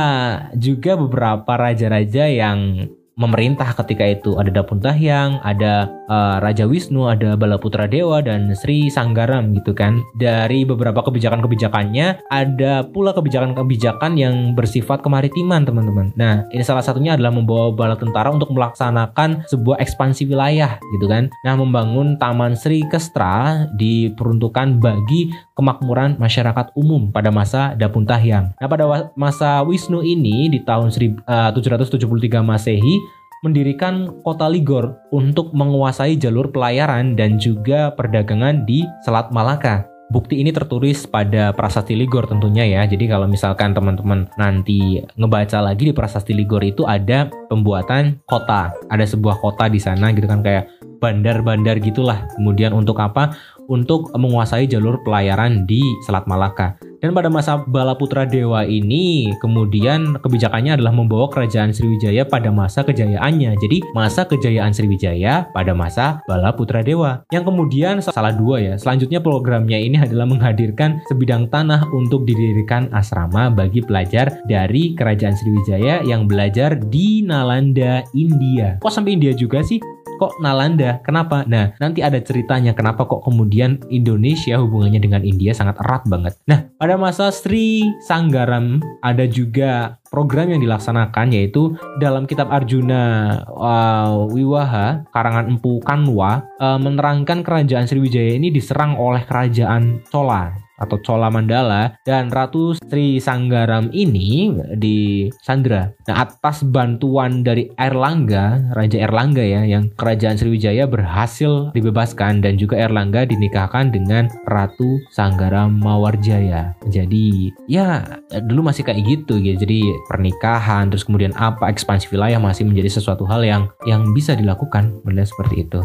juga 0.58 0.98
beberapa 0.98 1.54
raja-raja 1.54 2.26
yang 2.26 2.90
memerintah 3.16 3.78
ketika 3.78 4.06
itu 4.10 4.38
ada 4.42 4.50
Dapuntahyang, 4.50 5.38
ada 5.46 5.90
uh, 6.10 6.42
Raja 6.42 6.66
Wisnu, 6.66 7.06
ada 7.10 7.38
Balaputra 7.38 7.86
Dewa 7.86 8.22
dan 8.26 8.54
Sri 8.58 8.90
Sanggaram 8.90 9.54
gitu 9.54 9.74
kan. 9.74 10.02
Dari 10.18 10.66
beberapa 10.66 11.06
kebijakan-kebijakannya 11.06 12.30
ada 12.30 12.74
pula 12.90 13.14
kebijakan-kebijakan 13.14 14.18
yang 14.18 14.36
bersifat 14.58 15.06
kemaritiman 15.06 15.66
teman-teman. 15.66 16.10
Nah 16.18 16.46
ini 16.50 16.66
salah 16.66 16.82
satunya 16.82 17.14
adalah 17.14 17.34
membawa 17.34 17.70
bala 17.74 17.96
tentara 17.98 18.34
untuk 18.34 18.50
melaksanakan 18.54 19.46
sebuah 19.50 19.78
ekspansi 19.82 20.26
wilayah 20.30 20.82
gitu 20.98 21.06
kan. 21.06 21.30
Nah 21.46 21.54
membangun 21.58 22.18
Taman 22.18 22.58
Sri 22.58 22.82
Kestra 22.90 23.70
diperuntukkan 23.78 24.82
bagi 24.82 25.30
kemakmuran 25.54 26.18
masyarakat 26.18 26.74
umum 26.74 27.14
pada 27.14 27.30
masa 27.30 27.78
Dapuntahyang. 27.78 28.54
Nah 28.58 28.68
pada 28.70 29.14
masa 29.14 29.62
Wisnu 29.62 30.02
ini 30.02 30.50
di 30.50 30.62
tahun 30.66 30.90
773 30.90 32.02
Masehi 32.42 32.96
mendirikan 33.44 34.24
kota 34.24 34.48
Ligor 34.48 34.96
untuk 35.12 35.52
menguasai 35.52 36.16
jalur 36.16 36.48
pelayaran 36.50 37.14
dan 37.14 37.36
juga 37.36 37.92
perdagangan 37.94 38.64
di 38.64 38.88
Selat 39.04 39.30
Malaka. 39.36 39.86
Bukti 40.14 40.40
ini 40.40 40.54
tertulis 40.54 41.10
pada 41.10 41.50
Prasasti 41.52 41.98
Ligor 41.98 42.30
tentunya 42.30 42.64
ya. 42.70 42.86
Jadi 42.86 43.10
kalau 43.10 43.26
misalkan 43.26 43.74
teman-teman 43.74 44.30
nanti 44.38 45.02
ngebaca 45.18 45.58
lagi 45.58 45.90
di 45.90 45.94
Prasasti 45.96 46.38
Ligor 46.38 46.62
itu 46.62 46.86
ada 46.86 47.34
pembuatan 47.50 48.22
kota. 48.30 48.72
Ada 48.94 49.10
sebuah 49.10 49.42
kota 49.42 49.66
di 49.68 49.82
sana 49.82 50.14
gitu 50.14 50.30
kan 50.30 50.46
kayak 50.46 50.70
bandar-bandar 51.02 51.82
gitulah. 51.82 52.30
Kemudian 52.38 52.72
untuk 52.78 53.02
apa? 53.02 53.36
Untuk 53.68 54.12
menguasai 54.16 54.68
jalur 54.68 55.00
pelayaran 55.04 55.64
di 55.68 55.84
Selat 56.04 56.26
Malaka. 56.26 56.76
Dan 57.04 57.12
pada 57.12 57.28
masa 57.28 57.60
Balaputra 57.68 58.24
Dewa 58.24 58.64
ini, 58.64 59.28
kemudian 59.44 60.16
kebijakannya 60.24 60.80
adalah 60.80 60.96
membawa 60.96 61.28
kerajaan 61.28 61.76
Sriwijaya 61.76 62.24
pada 62.24 62.48
masa 62.48 62.80
kejayaannya. 62.88 63.60
Jadi 63.60 63.84
masa 63.92 64.24
kejayaan 64.24 64.72
Sriwijaya 64.72 65.52
pada 65.52 65.76
masa 65.76 66.24
Balaputra 66.32 66.80
Dewa. 66.80 67.28
Yang 67.28 67.52
kemudian 67.52 68.00
salah 68.00 68.32
dua 68.32 68.64
ya. 68.64 68.80
Selanjutnya 68.80 69.20
programnya 69.20 69.76
ini 69.76 70.00
adalah 70.00 70.24
menghadirkan 70.24 71.04
sebidang 71.12 71.52
tanah 71.52 71.92
untuk 71.92 72.24
didirikan 72.24 72.88
asrama 72.96 73.52
bagi 73.52 73.84
pelajar 73.84 74.40
dari 74.48 74.96
kerajaan 74.96 75.36
Sriwijaya 75.36 76.08
yang 76.08 76.24
belajar 76.24 76.80
di 76.80 77.20
Nalanda, 77.20 78.00
India. 78.16 78.80
Kok 78.80 78.88
sampai 78.88 79.20
India 79.20 79.36
juga 79.36 79.60
sih? 79.60 79.84
Kok 80.24 80.40
Nalanda? 80.40 81.04
Kenapa? 81.04 81.44
Nah, 81.44 81.76
nanti 81.84 82.00
ada 82.00 82.16
ceritanya 82.24 82.72
kenapa 82.72 83.04
kok 83.04 83.28
kemudian 83.28 83.84
Indonesia 83.92 84.56
hubungannya 84.56 85.04
dengan 85.04 85.28
India 85.28 85.52
sangat 85.52 85.76
erat 85.84 86.08
banget. 86.08 86.40
Nah, 86.48 86.72
pada 86.80 86.96
masa 86.96 87.28
Sri 87.36 87.84
Sanggaram 88.08 88.80
ada 89.04 89.28
juga 89.28 90.00
program 90.08 90.54
yang 90.56 90.64
dilaksanakan 90.64 91.36
yaitu 91.36 91.76
dalam 92.00 92.24
kitab 92.24 92.48
Arjuna 92.54 93.36
uh, 93.50 94.30
Wiwaha 94.32 95.10
karangan 95.12 95.52
Empu 95.52 95.84
Kanwa 95.84 96.46
uh, 96.62 96.80
menerangkan 96.80 97.44
kerajaan 97.44 97.90
Sriwijaya 97.90 98.40
ini 98.40 98.54
diserang 98.54 98.96
oleh 98.96 99.26
kerajaan 99.28 100.06
Chola 100.08 100.63
atau 100.82 100.98
Chola 101.06 101.30
Mandala 101.30 101.98
dan 102.08 102.34
Ratu 102.34 102.74
Sri 102.78 103.22
Sanggaram 103.22 103.94
ini 103.94 104.50
di 104.78 105.30
Sandra. 105.44 105.90
Nah, 106.10 106.26
atas 106.26 106.66
bantuan 106.66 107.46
dari 107.46 107.70
Erlangga, 107.78 108.74
Raja 108.74 108.98
Erlangga 109.06 109.44
ya, 109.44 109.62
yang 109.64 109.94
kerajaan 109.94 110.40
Sriwijaya 110.40 110.90
berhasil 110.90 111.70
dibebaskan 111.78 112.42
dan 112.42 112.58
juga 112.58 112.80
Erlangga 112.82 113.28
dinikahkan 113.30 113.94
dengan 113.94 114.28
Ratu 114.50 114.98
Sanggaram 115.14 115.70
Mawarjaya. 115.78 116.74
Jadi, 116.90 117.54
ya 117.70 118.02
dulu 118.50 118.70
masih 118.70 118.86
kayak 118.86 119.04
gitu 119.06 119.38
gitu. 119.40 119.62
Jadi, 119.62 119.86
pernikahan 120.10 120.90
terus 120.90 121.06
kemudian 121.06 121.34
apa 121.38 121.70
ekspansi 121.70 122.10
wilayah 122.12 122.42
masih 122.42 122.66
menjadi 122.66 123.00
sesuatu 123.00 123.24
hal 123.30 123.46
yang 123.46 123.64
yang 123.86 124.12
bisa 124.12 124.34
dilakukan, 124.34 125.02
benar 125.06 125.26
seperti 125.30 125.66
itu. 125.66 125.82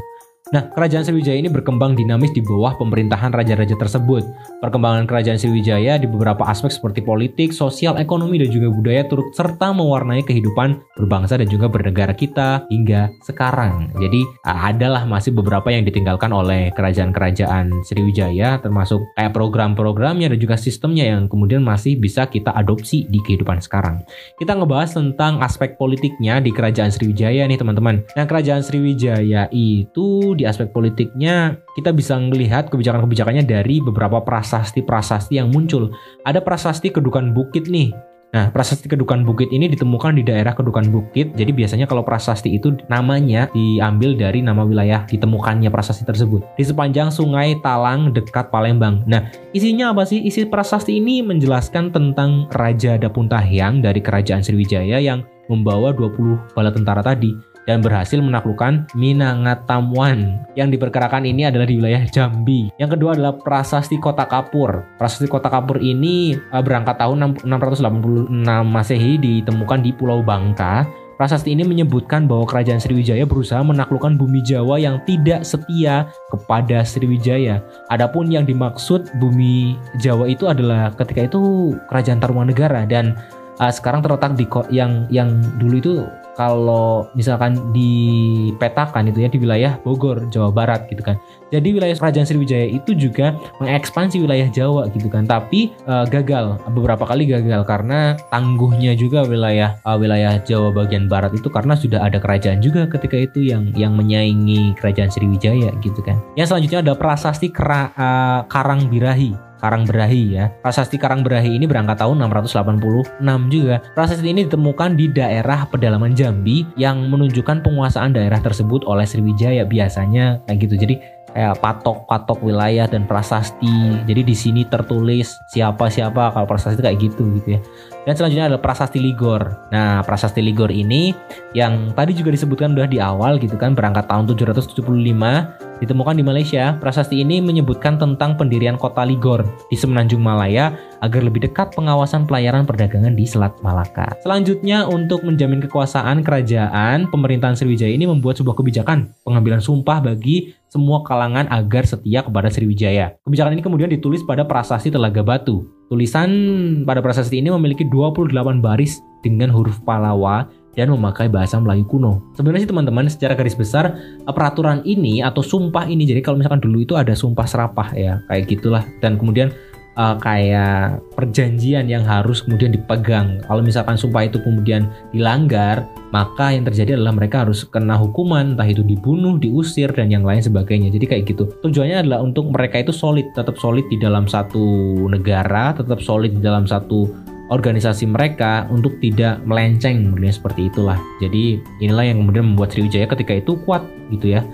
Nah, 0.49 0.65
kerajaan 0.73 1.05
Sriwijaya 1.05 1.37
ini 1.37 1.53
berkembang 1.53 1.93
dinamis 1.93 2.33
di 2.33 2.41
bawah 2.41 2.73
pemerintahan 2.81 3.37
raja-raja 3.37 3.77
tersebut. 3.77 4.25
Perkembangan 4.65 5.05
kerajaan 5.05 5.37
Sriwijaya 5.37 6.01
di 6.01 6.09
beberapa 6.09 6.41
aspek 6.49 6.73
seperti 6.73 7.05
politik, 7.05 7.53
sosial, 7.53 8.01
ekonomi, 8.01 8.41
dan 8.41 8.49
juga 8.49 8.73
budaya 8.73 9.05
turut 9.05 9.29
serta 9.37 9.77
mewarnai 9.77 10.25
kehidupan 10.25 10.81
berbangsa 10.97 11.37
dan 11.37 11.53
juga 11.53 11.69
bernegara 11.69 12.17
kita 12.17 12.65
hingga 12.73 13.13
sekarang. 13.29 13.93
Jadi, 14.01 14.25
adalah 14.49 15.05
masih 15.05 15.37
beberapa 15.37 15.69
yang 15.69 15.85
ditinggalkan 15.85 16.33
oleh 16.33 16.73
kerajaan-kerajaan 16.73 17.85
Sriwijaya, 17.85 18.57
termasuk 18.65 19.05
kayak 19.21 19.37
program-programnya 19.37 20.33
dan 20.33 20.39
juga 20.41 20.57
sistemnya 20.57 21.13
yang 21.13 21.29
kemudian 21.29 21.61
masih 21.61 22.01
bisa 22.01 22.25
kita 22.25 22.57
adopsi 22.57 23.05
di 23.13 23.21
kehidupan 23.21 23.61
sekarang. 23.61 24.01
Kita 24.41 24.57
ngebahas 24.57 24.97
tentang 24.97 25.45
aspek 25.45 25.77
politiknya 25.77 26.41
di 26.41 26.57
kerajaan 26.57 26.89
Sriwijaya 26.89 27.45
nih 27.45 27.61
teman-teman. 27.61 28.01
Nah, 28.17 28.25
kerajaan 28.25 28.65
Sriwijaya 28.65 29.53
itu 29.53 30.38
di 30.39 30.47
aspek 30.47 30.71
politiknya 30.71 31.59
kita 31.75 31.91
bisa 31.91 32.15
melihat 32.17 32.71
kebijakan-kebijakannya 32.71 33.43
dari 33.43 33.83
beberapa 33.83 34.23
prasasti-prasasti 34.23 35.43
yang 35.43 35.51
muncul. 35.51 35.91
Ada 36.23 36.39
prasasti 36.39 36.95
Kedukan 36.95 37.35
Bukit 37.35 37.67
nih. 37.67 37.91
Nah, 38.29 38.53
prasasti 38.53 38.93
Kedukan 38.93 39.25
Bukit 39.25 39.49
ini 39.51 39.73
ditemukan 39.73 40.13
di 40.13 40.23
daerah 40.23 40.53
Kedukan 40.53 40.93
Bukit. 40.93 41.33
Jadi 41.33 41.49
biasanya 41.51 41.89
kalau 41.89 42.05
prasasti 42.05 42.53
itu 42.53 42.77
namanya 42.93 43.49
diambil 43.57 44.15
dari 44.15 44.45
nama 44.45 44.69
wilayah 44.69 45.09
ditemukannya 45.09 45.73
prasasti 45.73 46.05
tersebut. 46.05 46.45
Di 46.55 46.63
sepanjang 46.63 47.09
Sungai 47.09 47.57
Talang 47.65 48.13
dekat 48.13 48.53
Palembang. 48.53 49.01
Nah, 49.09 49.33
isinya 49.57 49.97
apa 49.97 50.05
sih? 50.05 50.21
Isi 50.21 50.45
prasasti 50.45 51.01
ini 51.01 51.25
menjelaskan 51.25 51.89
tentang 51.89 52.47
Raja 52.53 53.01
Dapuntahyang 53.01 53.81
dari 53.81 54.05
Kerajaan 54.05 54.45
Sriwijaya 54.45 55.01
yang 55.01 55.25
membawa 55.49 55.97
20 55.97 56.53
bala 56.53 56.69
tentara 56.69 57.01
tadi 57.01 57.33
dan 57.69 57.85
berhasil 57.85 58.17
menaklukkan 58.17 58.89
Minangatamuan. 58.97 60.41
Yang 60.57 60.81
diperkirakan 60.81 61.29
ini 61.29 61.45
adalah 61.45 61.69
di 61.69 61.77
wilayah 61.77 62.01
Jambi. 62.09 62.73
Yang 62.81 62.97
kedua 62.97 63.13
adalah 63.13 63.37
Prasasti 63.37 64.01
Kota 64.01 64.25
Kapur. 64.25 64.97
Prasasti 64.97 65.29
Kota 65.29 65.53
Kapur 65.53 65.77
ini 65.77 66.33
uh, 66.33 66.65
berangkat 66.65 66.97
tahun 66.97 67.37
686 67.45 68.33
Masehi 68.65 69.21
ditemukan 69.21 69.85
di 69.85 69.93
Pulau 69.93 70.25
Bangka. 70.25 70.89
Prasasti 71.19 71.51
ini 71.51 71.67
menyebutkan 71.67 72.31
bahwa 72.31 72.47
kerajaan 72.47 72.79
Sriwijaya 72.79 73.27
berusaha 73.27 73.59
menaklukkan 73.59 74.15
bumi 74.15 74.39
Jawa 74.47 74.79
yang 74.79 75.03
tidak 75.03 75.43
setia 75.43 76.07
kepada 76.31 76.87
Sriwijaya. 76.87 77.59
Adapun 77.91 78.31
yang 78.31 78.47
dimaksud 78.47 79.19
bumi 79.19 79.75
Jawa 79.99 80.31
itu 80.31 80.47
adalah 80.47 80.95
ketika 80.95 81.27
itu 81.27 81.75
kerajaan 81.91 82.23
Tarumanegara 82.23 82.87
dan 82.87 83.19
uh, 83.59 83.73
sekarang 83.75 84.01
terletak 84.01 84.39
di 84.39 84.47
yang 84.71 85.11
yang 85.11 85.43
dulu 85.59 85.75
itu 85.83 85.95
kalau 86.39 87.11
misalkan 87.19 87.59
dipetakan 87.75 89.11
itu 89.11 89.27
ya 89.27 89.29
di 89.29 89.43
wilayah 89.43 89.75
Bogor, 89.83 90.31
Jawa 90.31 90.55
Barat 90.55 90.87
gitu 90.87 91.03
kan. 91.03 91.19
Jadi 91.51 91.75
wilayah 91.75 91.97
Kerajaan 91.99 92.29
Sriwijaya 92.29 92.69
itu 92.71 92.95
juga 92.95 93.35
mengekspansi 93.59 94.23
wilayah 94.23 94.47
Jawa 94.53 94.87
gitu 94.95 95.11
kan, 95.11 95.27
tapi 95.27 95.75
uh, 95.91 96.07
gagal 96.07 96.63
beberapa 96.71 97.03
kali 97.03 97.27
gagal 97.27 97.67
karena 97.67 98.15
tangguhnya 98.31 98.95
juga 98.95 99.27
wilayah 99.27 99.75
uh, 99.83 99.99
wilayah 99.99 100.39
Jawa 100.47 100.71
bagian 100.71 101.11
barat 101.11 101.35
itu 101.35 101.51
karena 101.51 101.75
sudah 101.75 102.07
ada 102.07 102.23
kerajaan 102.23 102.63
juga 102.63 102.87
ketika 102.87 103.19
itu 103.19 103.43
yang 103.43 103.75
yang 103.75 103.99
menyaingi 103.99 104.79
Kerajaan 104.79 105.11
Sriwijaya 105.11 105.75
gitu 105.83 105.99
kan. 106.07 106.23
Yang 106.39 106.55
selanjutnya 106.55 106.81
ada 106.87 106.95
prasasti 106.95 107.51
Kera, 107.51 107.91
uh, 107.99 108.41
Karang 108.47 108.87
Birahi 109.59 109.67
Karang 109.67 109.85
Berahi 109.85 110.23
ya. 110.39 110.45
Prasasti 110.63 110.97
Karang 110.97 111.27
Berahi 111.27 111.59
ini 111.59 111.67
berangkat 111.67 111.99
tahun 111.99 112.23
686 112.31 113.19
juga. 113.51 113.83
Prasasti 113.99 114.31
ini 114.31 114.47
ditemukan 114.47 114.95
di 114.95 115.11
daerah 115.11 115.67
pedalaman 115.67 116.15
Jambi 116.15 116.63
yang 116.79 117.11
menunjukkan 117.11 117.67
penguasaan 117.67 118.15
daerah 118.15 118.39
tersebut 118.39 118.87
oleh 118.87 119.05
Sriwijaya 119.05 119.67
biasanya 119.67 120.39
kayak 120.47 120.59
gitu. 120.63 120.75
Jadi 120.79 120.95
kayak 121.35 121.61
patok-patok 121.61 122.41
wilayah 122.41 122.87
dan 122.89 123.05
prasasti. 123.05 124.01
Jadi 124.07 124.23
di 124.25 124.35
sini 124.39 124.63
tertulis 124.65 125.35
siapa-siapa 125.51 126.33
kalau 126.33 126.47
prasasti 126.47 126.81
kayak 126.81 126.99
gitu 127.03 127.27
gitu 127.43 127.59
ya. 127.59 127.61
Dan 128.09 128.17
selanjutnya 128.17 128.49
adalah 128.49 128.65
prasasti 128.65 129.05
Ligor. 129.05 129.69
Nah, 129.69 130.01
prasasti 130.01 130.41
Ligor 130.41 130.73
ini 130.73 131.13
yang 131.53 131.93
tadi 131.93 132.17
juga 132.17 132.33
disebutkan 132.33 132.73
udah 132.73 132.89
di 132.89 132.97
awal 132.97 133.37
gitu 133.37 133.61
kan 133.61 133.77
berangkat 133.77 134.09
tahun 134.09 134.33
775 134.33 134.81
ditemukan 135.85 136.17
di 136.17 136.25
Malaysia. 136.25 136.73
Prasasti 136.81 137.21
ini 137.21 137.45
menyebutkan 137.45 138.01
tentang 138.01 138.41
pendirian 138.41 138.81
kota 138.81 139.05
Ligor 139.05 139.45
di 139.69 139.77
Semenanjung 139.77 140.25
Malaya 140.25 140.73
agar 141.05 141.21
lebih 141.21 141.53
dekat 141.53 141.77
pengawasan 141.77 142.25
pelayaran 142.25 142.65
perdagangan 142.65 143.13
di 143.13 143.29
Selat 143.29 143.53
Malaka. 143.61 144.17
Selanjutnya 144.25 144.89
untuk 144.89 145.21
menjamin 145.29 145.61
kekuasaan 145.69 146.25
kerajaan, 146.25 147.13
pemerintahan 147.13 147.61
Sriwijaya 147.61 147.93
ini 147.93 148.09
membuat 148.09 148.41
sebuah 148.41 148.57
kebijakan 148.57 149.13
pengambilan 149.21 149.61
sumpah 149.61 150.01
bagi 150.01 150.57
semua 150.73 151.05
kalangan 151.05 151.45
agar 151.53 151.85
setia 151.85 152.25
kepada 152.25 152.49
Sriwijaya. 152.49 153.21
Kebijakan 153.21 153.53
ini 153.53 153.61
kemudian 153.61 153.93
ditulis 153.93 154.25
pada 154.25 154.49
prasasti 154.49 154.89
Telaga 154.89 155.21
Batu. 155.21 155.78
Tulisan 155.89 156.31
pada 156.85 157.01
prasasti 157.01 157.41
ini 157.41 157.49
memiliki 157.49 157.89
28 157.89 158.61
baris 158.61 159.01
dengan 159.25 159.49
huruf 159.49 159.81
Palawa 159.89 160.45
dan 160.77 160.93
memakai 160.95 161.27
bahasa 161.27 161.59
Melayu 161.59 161.89
kuno. 161.89 162.21
Sebenarnya 162.37 162.69
sih 162.69 162.71
teman-teman 162.71 163.09
secara 163.11 163.35
garis 163.35 163.57
besar 163.57 163.97
peraturan 164.29 164.85
ini 164.85 165.25
atau 165.25 165.43
sumpah 165.43 165.89
ini 165.89 166.05
jadi 166.05 166.21
kalau 166.23 166.39
misalkan 166.39 166.63
dulu 166.63 166.85
itu 166.85 166.95
ada 166.95 167.17
sumpah 167.17 167.49
serapah 167.49 167.89
ya 167.97 168.23
kayak 168.31 168.45
gitulah 168.47 168.85
dan 169.03 169.19
kemudian 169.19 169.51
uh, 169.99 170.17
kayak 170.23 171.03
perjanjian 171.19 171.91
yang 171.91 172.07
harus 172.07 172.47
kemudian 172.47 172.71
dipegang. 172.71 173.43
Kalau 173.45 173.61
misalkan 173.61 173.99
sumpah 173.99 174.31
itu 174.31 174.39
kemudian 174.41 174.87
dilanggar, 175.11 175.85
maka 176.15 176.55
yang 176.55 176.65
terjadi 176.65 176.97
adalah 176.97 177.13
mereka 177.19 177.45
harus 177.45 177.67
kena 177.67 177.99
hukuman, 177.99 178.55
entah 178.55 178.65
itu 178.65 178.87
dibunuh, 178.87 179.37
diusir 179.37 179.91
dan 179.93 180.09
yang 180.09 180.23
lain 180.23 180.41
sebagainya. 180.41 180.95
Jadi 180.95 181.05
kayak 181.05 181.23
gitu. 181.29 181.51
Tujuannya 181.67 182.07
adalah 182.07 182.23
untuk 182.23 182.49
mereka 182.49 182.81
itu 182.81 182.95
solid, 182.95 183.27
tetap 183.35 183.59
solid 183.59 183.85
di 183.91 183.99
dalam 183.99 184.31
satu 184.31 184.63
negara, 185.11 185.75
tetap 185.75 185.99
solid 186.01 186.39
di 186.39 186.41
dalam 186.41 186.65
satu 186.65 187.11
organisasi 187.49 188.05
mereka 188.05 188.69
untuk 188.69 189.01
tidak 189.01 189.41
melenceng, 189.49 190.13
seperti 190.29 190.69
itulah. 190.69 191.01
Jadi 191.19 191.57
inilah 191.81 192.05
yang 192.05 192.21
kemudian 192.21 192.45
membuat 192.53 192.77
Sriwijaya 192.77 193.09
ketika 193.09 193.41
itu 193.41 193.57
kuat 193.65 193.81
gitu 194.13 194.37
ya. 194.37 194.45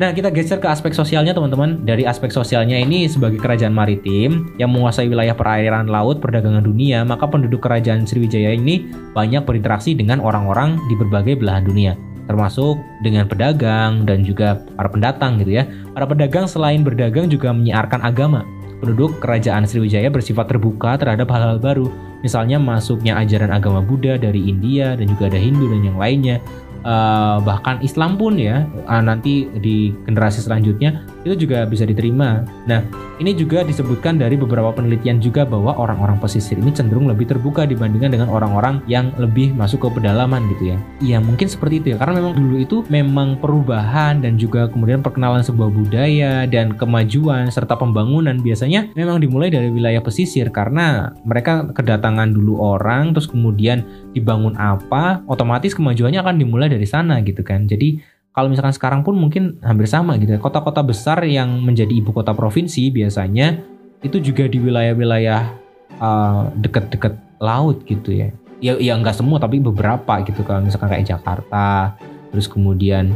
Nah, 0.00 0.08
kita 0.08 0.32
geser 0.32 0.56
ke 0.56 0.68
aspek 0.72 0.96
sosialnya 0.96 1.36
teman-teman. 1.36 1.84
Dari 1.84 2.08
aspek 2.08 2.32
sosialnya 2.32 2.80
ini 2.80 3.04
sebagai 3.12 3.36
kerajaan 3.36 3.76
maritim 3.76 4.56
yang 4.56 4.72
menguasai 4.72 5.04
wilayah 5.04 5.36
perairan 5.36 5.84
laut 5.84 6.16
perdagangan 6.24 6.64
dunia, 6.64 7.04
maka 7.04 7.28
penduduk 7.28 7.60
kerajaan 7.60 8.08
Sriwijaya 8.08 8.56
ini 8.56 8.88
banyak 9.12 9.44
berinteraksi 9.44 9.92
dengan 9.92 10.24
orang-orang 10.24 10.80
di 10.88 10.96
berbagai 10.96 11.36
belahan 11.36 11.64
dunia 11.68 11.94
termasuk 12.22 12.78
dengan 13.02 13.26
pedagang 13.26 14.06
dan 14.06 14.22
juga 14.22 14.62
para 14.78 14.88
pendatang 14.88 15.42
gitu 15.42 15.58
ya. 15.58 15.66
Para 15.92 16.06
pedagang 16.06 16.46
selain 16.46 16.86
berdagang 16.86 17.26
juga 17.26 17.50
menyiarkan 17.50 18.00
agama. 18.00 18.46
Penduduk 18.78 19.18
kerajaan 19.22 19.66
Sriwijaya 19.66 20.10
bersifat 20.10 20.50
terbuka 20.50 20.98
terhadap 20.98 21.30
hal-hal 21.30 21.58
baru, 21.62 21.86
misalnya 22.22 22.58
masuknya 22.58 23.14
ajaran 23.18 23.54
agama 23.54 23.78
Buddha 23.78 24.18
dari 24.18 24.42
India 24.42 24.98
dan 24.98 25.06
juga 25.06 25.30
ada 25.30 25.38
Hindu 25.38 25.70
dan 25.70 25.82
yang 25.86 25.98
lainnya 25.98 26.42
uh, 26.82 27.42
bahkan 27.42 27.80
Islam 27.82 28.18
pun 28.18 28.38
ya 28.38 28.66
uh, 28.86 29.02
nanti 29.02 29.48
di 29.58 29.94
generasi 30.06 30.42
selanjutnya 30.44 31.06
itu 31.22 31.46
juga 31.46 31.64
bisa 31.66 31.86
diterima. 31.86 32.42
Nah, 32.66 32.82
ini 33.22 33.38
juga 33.38 33.62
disebutkan 33.62 34.18
dari 34.18 34.34
beberapa 34.34 34.74
penelitian 34.74 35.22
juga 35.22 35.46
bahwa 35.46 35.78
orang-orang 35.78 36.18
pesisir 36.18 36.58
ini 36.58 36.74
cenderung 36.74 37.06
lebih 37.06 37.30
terbuka 37.30 37.62
dibandingkan 37.62 38.10
dengan 38.10 38.28
orang-orang 38.32 38.82
yang 38.90 39.14
lebih 39.14 39.54
masuk 39.54 39.86
ke 39.86 39.88
pedalaman 40.00 40.42
gitu 40.56 40.74
ya. 40.74 40.76
Iya, 40.98 41.18
mungkin 41.22 41.46
seperti 41.46 41.74
itu 41.78 41.86
ya. 41.94 41.96
Karena 42.02 42.18
memang 42.18 42.34
dulu 42.34 42.56
itu 42.58 42.76
memang 42.90 43.38
perubahan 43.38 44.18
dan 44.18 44.34
juga 44.40 44.66
kemudian 44.66 45.04
perkenalan 45.04 45.46
sebuah 45.46 45.70
budaya 45.70 46.50
dan 46.50 46.74
kemajuan 46.74 47.46
serta 47.52 47.78
pembangunan 47.78 48.34
biasanya 48.42 48.90
memang 48.98 49.22
dimulai 49.22 49.54
dari 49.54 49.70
wilayah 49.70 50.02
pesisir 50.02 50.50
karena 50.50 51.14
mereka 51.22 51.70
kedatangan 51.70 52.34
dulu 52.34 52.58
orang 52.58 53.14
terus 53.14 53.30
kemudian 53.30 53.86
dibangun 54.10 54.58
apa, 54.58 55.22
otomatis 55.30 55.72
kemajuannya 55.78 56.20
akan 56.20 56.36
dimulai 56.42 56.66
dari 56.66 56.84
sana 56.84 57.22
gitu 57.22 57.46
kan. 57.46 57.70
Jadi 57.70 58.11
kalau 58.32 58.48
misalkan 58.48 58.72
sekarang 58.72 59.00
pun 59.04 59.12
mungkin 59.12 59.60
hampir 59.60 59.84
sama 59.84 60.16
gitu. 60.16 60.36
ya. 60.36 60.40
Kota-kota 60.40 60.80
besar 60.80 61.20
yang 61.28 61.60
menjadi 61.60 61.92
ibu 61.92 62.16
kota 62.16 62.32
provinsi 62.32 62.88
biasanya 62.88 63.60
itu 64.00 64.18
juga 64.18 64.48
di 64.48 64.56
wilayah-wilayah 64.56 65.42
uh, 66.00 66.48
dekat-dekat 66.56 67.12
laut 67.38 67.84
gitu 67.84 68.16
ya. 68.16 68.32
Ya, 68.62 68.78
ya 68.80 68.96
nggak 68.96 69.20
semua 69.20 69.36
tapi 69.36 69.60
beberapa 69.60 70.24
gitu. 70.24 70.40
Kalau 70.48 70.64
misalkan 70.64 70.96
kayak 70.96 71.12
Jakarta, 71.12 71.92
terus 72.32 72.48
kemudian 72.48 73.12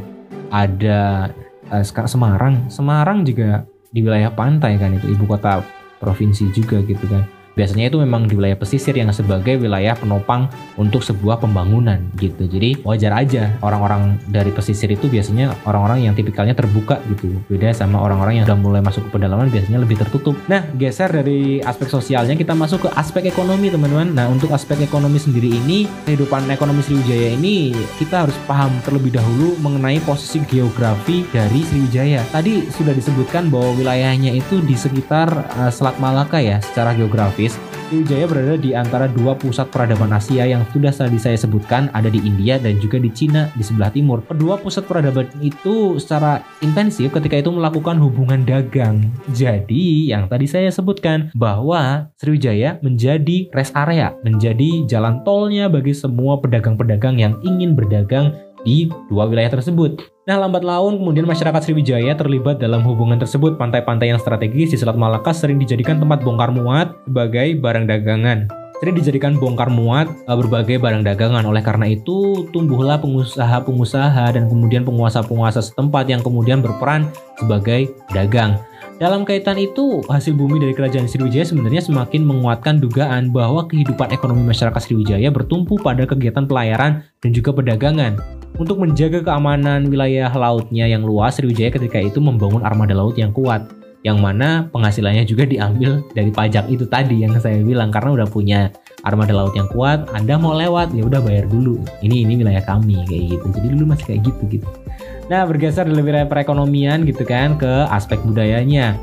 ada 0.52 1.32
uh, 1.73 1.80
sekarang 1.80 2.11
Semarang. 2.12 2.54
Semarang 2.68 3.25
juga 3.25 3.64
di 3.88 4.04
wilayah 4.04 4.28
pantai 4.28 4.76
kan 4.76 4.92
itu 4.92 5.08
ibu 5.08 5.25
kota 5.25 5.64
provinsi 5.96 6.52
juga 6.52 6.85
gitu 6.85 7.08
kan. 7.08 7.25
Biasanya 7.56 7.88
itu 7.88 7.96
memang 7.96 8.28
di 8.28 8.36
wilayah 8.36 8.52
pesisir 8.52 8.92
yang 8.92 9.08
sebagai 9.16 9.56
wilayah 9.56 9.96
penopang 9.96 10.52
untuk 10.76 11.00
sebuah 11.00 11.40
pembangunan 11.40 12.04
gitu. 12.20 12.44
Jadi 12.44 12.84
wajar 12.84 13.16
aja 13.16 13.56
orang-orang 13.64 14.20
dari 14.28 14.52
pesisir 14.52 14.92
itu 14.92 15.08
biasanya 15.08 15.56
orang-orang 15.64 16.04
yang 16.04 16.12
tipikalnya 16.12 16.52
terbuka 16.52 17.00
gitu. 17.08 17.32
Beda 17.48 17.72
sama 17.72 17.96
orang-orang 18.04 18.44
yang 18.44 18.44
udah 18.44 18.60
mulai 18.60 18.84
masuk 18.84 19.08
ke 19.08 19.16
pedalaman 19.16 19.48
biasanya 19.48 19.80
lebih 19.80 19.96
tertutup. 19.96 20.36
Nah, 20.52 20.68
geser 20.76 21.08
dari 21.08 21.64
aspek 21.64 21.88
sosialnya 21.88 22.36
kita 22.36 22.52
masuk 22.52 22.84
ke 22.84 22.88
aspek 22.92 23.25
ekonomi 23.32 23.72
teman-teman. 23.72 24.12
Nah, 24.12 24.28
untuk 24.28 24.52
aspek 24.52 24.84
ekonomi 24.84 25.16
sendiri 25.16 25.48
ini, 25.48 25.88
kehidupan 26.04 26.52
ekonomi 26.52 26.84
Sriwijaya 26.84 27.40
ini 27.40 27.72
kita 27.96 28.28
harus 28.28 28.36
paham 28.44 28.68
terlebih 28.84 29.16
dahulu 29.16 29.56
mengenai 29.64 29.96
posisi 30.04 30.44
geografi 30.44 31.25
dari 31.32 31.64
Sriwijaya. 31.64 32.20
Tadi 32.28 32.68
sudah 32.68 32.92
disebutkan 32.92 33.48
bahwa 33.48 33.72
wilayahnya 33.80 34.36
itu 34.36 34.60
di 34.60 34.76
sekitar 34.76 35.32
uh, 35.56 35.72
Selat 35.72 35.96
Malaka 35.96 36.36
ya 36.36 36.60
secara 36.60 36.92
geografis 36.92 37.45
Sriwijaya 37.50 38.26
berada 38.26 38.54
di 38.58 38.74
antara 38.74 39.06
dua 39.06 39.38
pusat 39.38 39.70
peradaban 39.70 40.10
Asia 40.10 40.42
yang 40.42 40.66
sudah 40.74 40.90
tadi 40.90 41.20
saya 41.22 41.38
sebutkan 41.38 41.86
ada 41.94 42.10
di 42.10 42.18
India 42.18 42.58
dan 42.58 42.82
juga 42.82 42.98
di 42.98 43.12
Cina 43.14 43.46
di 43.54 43.62
sebelah 43.62 43.94
timur. 43.94 44.26
Kedua 44.26 44.58
pusat 44.58 44.90
peradaban 44.90 45.30
itu 45.38 46.00
secara 46.02 46.42
intensif 46.64 47.14
ketika 47.14 47.38
itu 47.38 47.50
melakukan 47.54 48.00
hubungan 48.02 48.42
dagang. 48.42 49.06
Jadi 49.30 50.10
yang 50.10 50.26
tadi 50.26 50.50
saya 50.50 50.72
sebutkan 50.72 51.30
bahwa 51.38 52.10
Sriwijaya 52.18 52.82
menjadi 52.82 53.50
rest 53.54 53.76
area, 53.78 54.16
menjadi 54.26 54.87
jalan 54.90 55.22
tolnya 55.22 55.70
bagi 55.70 55.94
semua 55.94 56.38
pedagang-pedagang 56.42 57.20
yang 57.20 57.38
ingin 57.46 57.78
berdagang 57.78 58.35
di 58.66 58.90
dua 59.07 59.31
wilayah 59.31 59.55
tersebut. 59.55 60.02
Nah, 60.26 60.42
lambat 60.42 60.66
laun 60.66 60.98
kemudian 60.98 61.22
masyarakat 61.22 61.62
Sriwijaya 61.62 62.18
terlibat 62.18 62.59
dalam 62.59 62.83
hubungan 62.83 63.14
tersebut. 63.14 63.55
Pantai-pantai 63.55 64.11
yang 64.11 64.18
strategis 64.18 64.74
di 64.74 64.76
Selat 64.76 64.98
Malaka 64.98 65.31
sering 65.31 65.62
dijadikan 65.62 66.02
tempat 66.02 66.26
bongkar 66.26 66.50
muat 66.50 66.98
sebagai 67.07 67.55
barang 67.62 67.87
dagangan. 67.87 68.50
Sering 68.83 68.98
dijadikan 68.98 69.38
bongkar 69.40 69.70
muat 69.70 70.11
eh, 70.11 70.37
berbagai 70.37 70.83
barang 70.83 71.07
dagangan. 71.07 71.46
Oleh 71.46 71.62
karena 71.62 71.88
itu, 71.88 72.44
tumbuhlah 72.50 72.98
pengusaha-pengusaha 73.00 74.35
dan 74.35 74.50
kemudian 74.50 74.83
penguasa-penguasa 74.83 75.62
setempat 75.62 76.11
yang 76.11 76.20
kemudian 76.20 76.59
berperan 76.59 77.07
sebagai 77.38 77.94
dagang. 78.11 78.59
Dalam 78.96 79.29
kaitan 79.29 79.61
itu, 79.61 80.00
hasil 80.09 80.33
bumi 80.33 80.57
dari 80.57 80.72
kerajaan 80.72 81.05
Sriwijaya 81.05 81.44
sebenarnya 81.44 81.85
semakin 81.85 82.24
menguatkan 82.24 82.81
dugaan 82.81 83.29
bahwa 83.29 83.68
kehidupan 83.68 84.09
ekonomi 84.09 84.40
masyarakat 84.44 84.81
Sriwijaya 84.81 85.29
bertumpu 85.29 85.76
pada 85.76 86.09
kegiatan 86.09 86.48
pelayaran 86.48 87.05
dan 87.20 87.31
juga 87.37 87.52
perdagangan. 87.52 88.16
Untuk 88.57 88.81
menjaga 88.81 89.21
keamanan 89.21 89.92
wilayah 89.92 90.33
lautnya 90.33 90.88
yang 90.88 91.05
luas, 91.05 91.37
Sriwijaya 91.37 91.69
ketika 91.69 92.01
itu 92.01 92.25
membangun 92.25 92.64
armada 92.64 92.97
laut 92.97 93.12
yang 93.21 93.29
kuat, 93.37 93.69
yang 94.01 94.16
mana 94.16 94.71
penghasilannya 94.73 95.29
juga 95.29 95.45
diambil 95.45 96.01
dari 96.16 96.33
pajak 96.33 96.71
itu 96.73 96.88
tadi 96.88 97.21
yang 97.21 97.37
saya 97.37 97.61
bilang 97.61 97.92
karena 97.92 98.16
udah 98.16 98.29
punya 98.31 98.73
armada 99.05 99.37
laut 99.37 99.53
yang 99.53 99.69
kuat, 99.69 100.09
Anda 100.16 100.40
mau 100.40 100.57
lewat 100.57 100.97
ya 100.97 101.05
udah 101.05 101.21
bayar 101.21 101.45
dulu. 101.53 101.85
Ini 102.01 102.25
ini 102.25 102.40
wilayah 102.40 102.64
kami 102.64 103.05
kayak 103.05 103.37
gitu. 103.37 103.47
Jadi 103.61 103.66
dulu 103.77 103.85
masih 103.92 104.05
kayak 104.09 104.21
gitu 104.25 104.42
gitu. 104.49 104.69
Nah, 105.29 105.45
bergeser 105.45 105.85
dari 105.85 106.01
wilayah 106.01 106.25
perekonomian 106.25 107.05
gitu 107.05 107.27
kan 107.29 107.61
ke 107.61 107.85
aspek 107.92 108.16
budayanya 108.25 108.97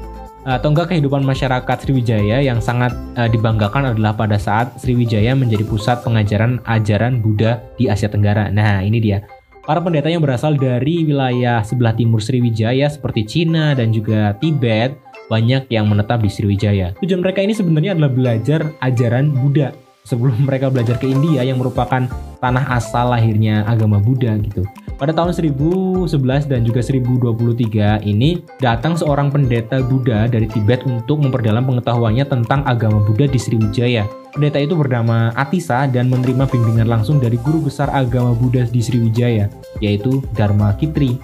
atau 0.43 0.75
enggak 0.75 0.91
kehidupan 0.91 1.23
masyarakat 1.23 1.77
Sriwijaya 1.87 2.43
yang 2.43 2.59
sangat 2.59 2.91
uh, 3.15 3.31
dibanggakan 3.31 3.95
adalah 3.95 4.11
pada 4.11 4.35
saat 4.35 4.75
Sriwijaya 4.75 5.31
menjadi 5.39 5.63
pusat 5.63 6.03
pengajaran 6.03 6.59
ajaran 6.67 7.23
Buddha 7.23 7.63
di 7.79 7.87
Asia 7.87 8.11
Tenggara. 8.11 8.51
Nah, 8.51 8.83
ini 8.83 8.99
dia. 8.99 9.23
Para 9.63 9.79
pendeta 9.79 10.11
yang 10.11 10.19
berasal 10.19 10.59
dari 10.59 11.07
wilayah 11.07 11.63
sebelah 11.63 11.95
timur 11.95 12.19
Sriwijaya 12.19 12.91
seperti 12.91 13.23
Cina 13.23 13.71
dan 13.71 13.95
juga 13.95 14.35
Tibet 14.35 14.91
banyak 15.31 15.71
yang 15.71 15.87
menetap 15.87 16.19
di 16.19 16.27
Sriwijaya. 16.27 16.91
Tujuan 16.99 17.23
mereka 17.23 17.39
ini 17.39 17.55
sebenarnya 17.55 17.95
adalah 17.95 18.11
belajar 18.11 18.59
ajaran 18.83 19.31
Buddha 19.31 19.71
sebelum 20.07 20.43
mereka 20.47 20.71
belajar 20.71 20.99
ke 20.99 21.09
India 21.09 21.43
yang 21.43 21.59
merupakan 21.59 22.07
tanah 22.43 22.65
asal 22.75 23.15
lahirnya 23.15 23.63
agama 23.67 23.99
Buddha 23.99 24.35
gitu. 24.39 24.67
Pada 24.93 25.09
tahun 25.11 25.33
1011 25.33 26.47
dan 26.47 26.61
juga 26.63 26.79
1023 26.79 28.05
ini 28.07 28.45
datang 28.61 28.93
seorang 28.93 29.33
pendeta 29.33 29.81
Buddha 29.81 30.29
dari 30.29 30.45
Tibet 30.45 30.85
untuk 30.85 31.19
memperdalam 31.19 31.65
pengetahuannya 31.65 32.23
tentang 32.29 32.61
agama 32.63 33.01
Buddha 33.01 33.25
di 33.25 33.41
Sriwijaya. 33.41 34.05
Pendeta 34.33 34.57
itu 34.61 34.73
bernama 34.77 35.29
Atisa 35.33 35.85
dan 35.89 36.09
menerima 36.09 36.49
bimbingan 36.49 36.89
langsung 36.89 37.17
dari 37.21 37.37
guru 37.41 37.67
besar 37.69 37.89
agama 37.93 38.33
Buddha 38.33 38.65
di 38.65 38.81
Sriwijaya, 38.81 39.49
yaitu 39.81 40.21
Dharma 40.33 40.73
Kitri. 40.77 41.19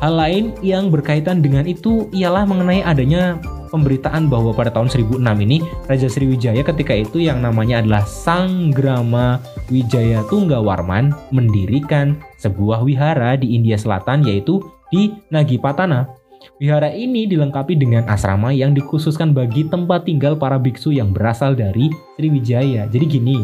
Hal 0.00 0.14
lain 0.16 0.44
yang 0.64 0.88
berkaitan 0.88 1.44
dengan 1.44 1.68
itu 1.68 2.08
ialah 2.14 2.48
mengenai 2.48 2.80
adanya 2.86 3.36
pemberitaan 3.72 4.28
bahwa 4.28 4.52
pada 4.52 4.68
tahun 4.68 4.92
1006 4.92 5.20
ini 5.20 5.64
Raja 5.88 6.08
Sriwijaya 6.08 6.60
ketika 6.60 6.92
itu 6.92 7.24
yang 7.24 7.40
namanya 7.40 7.80
adalah 7.80 8.04
Sang 8.04 8.72
Grama 8.72 9.40
Wijaya 9.72 10.20
Tunggawarman 10.28 11.12
mendirikan 11.32 12.20
sebuah 12.36 12.84
wihara 12.84 13.40
di 13.40 13.56
India 13.56 13.80
Selatan 13.80 14.24
yaitu 14.28 14.60
di 14.92 15.12
Nagipatana 15.32 16.22
Wihara 16.58 16.90
ini 16.94 17.26
dilengkapi 17.26 17.74
dengan 17.78 18.06
asrama 18.06 18.54
yang 18.54 18.74
dikhususkan 18.74 19.34
bagi 19.34 19.66
tempat 19.66 20.06
tinggal 20.06 20.38
para 20.38 20.58
biksu 20.58 20.94
yang 20.94 21.10
berasal 21.14 21.54
dari 21.54 21.90
Sriwijaya. 22.18 22.86
Jadi 22.86 23.04
gini, 23.06 23.38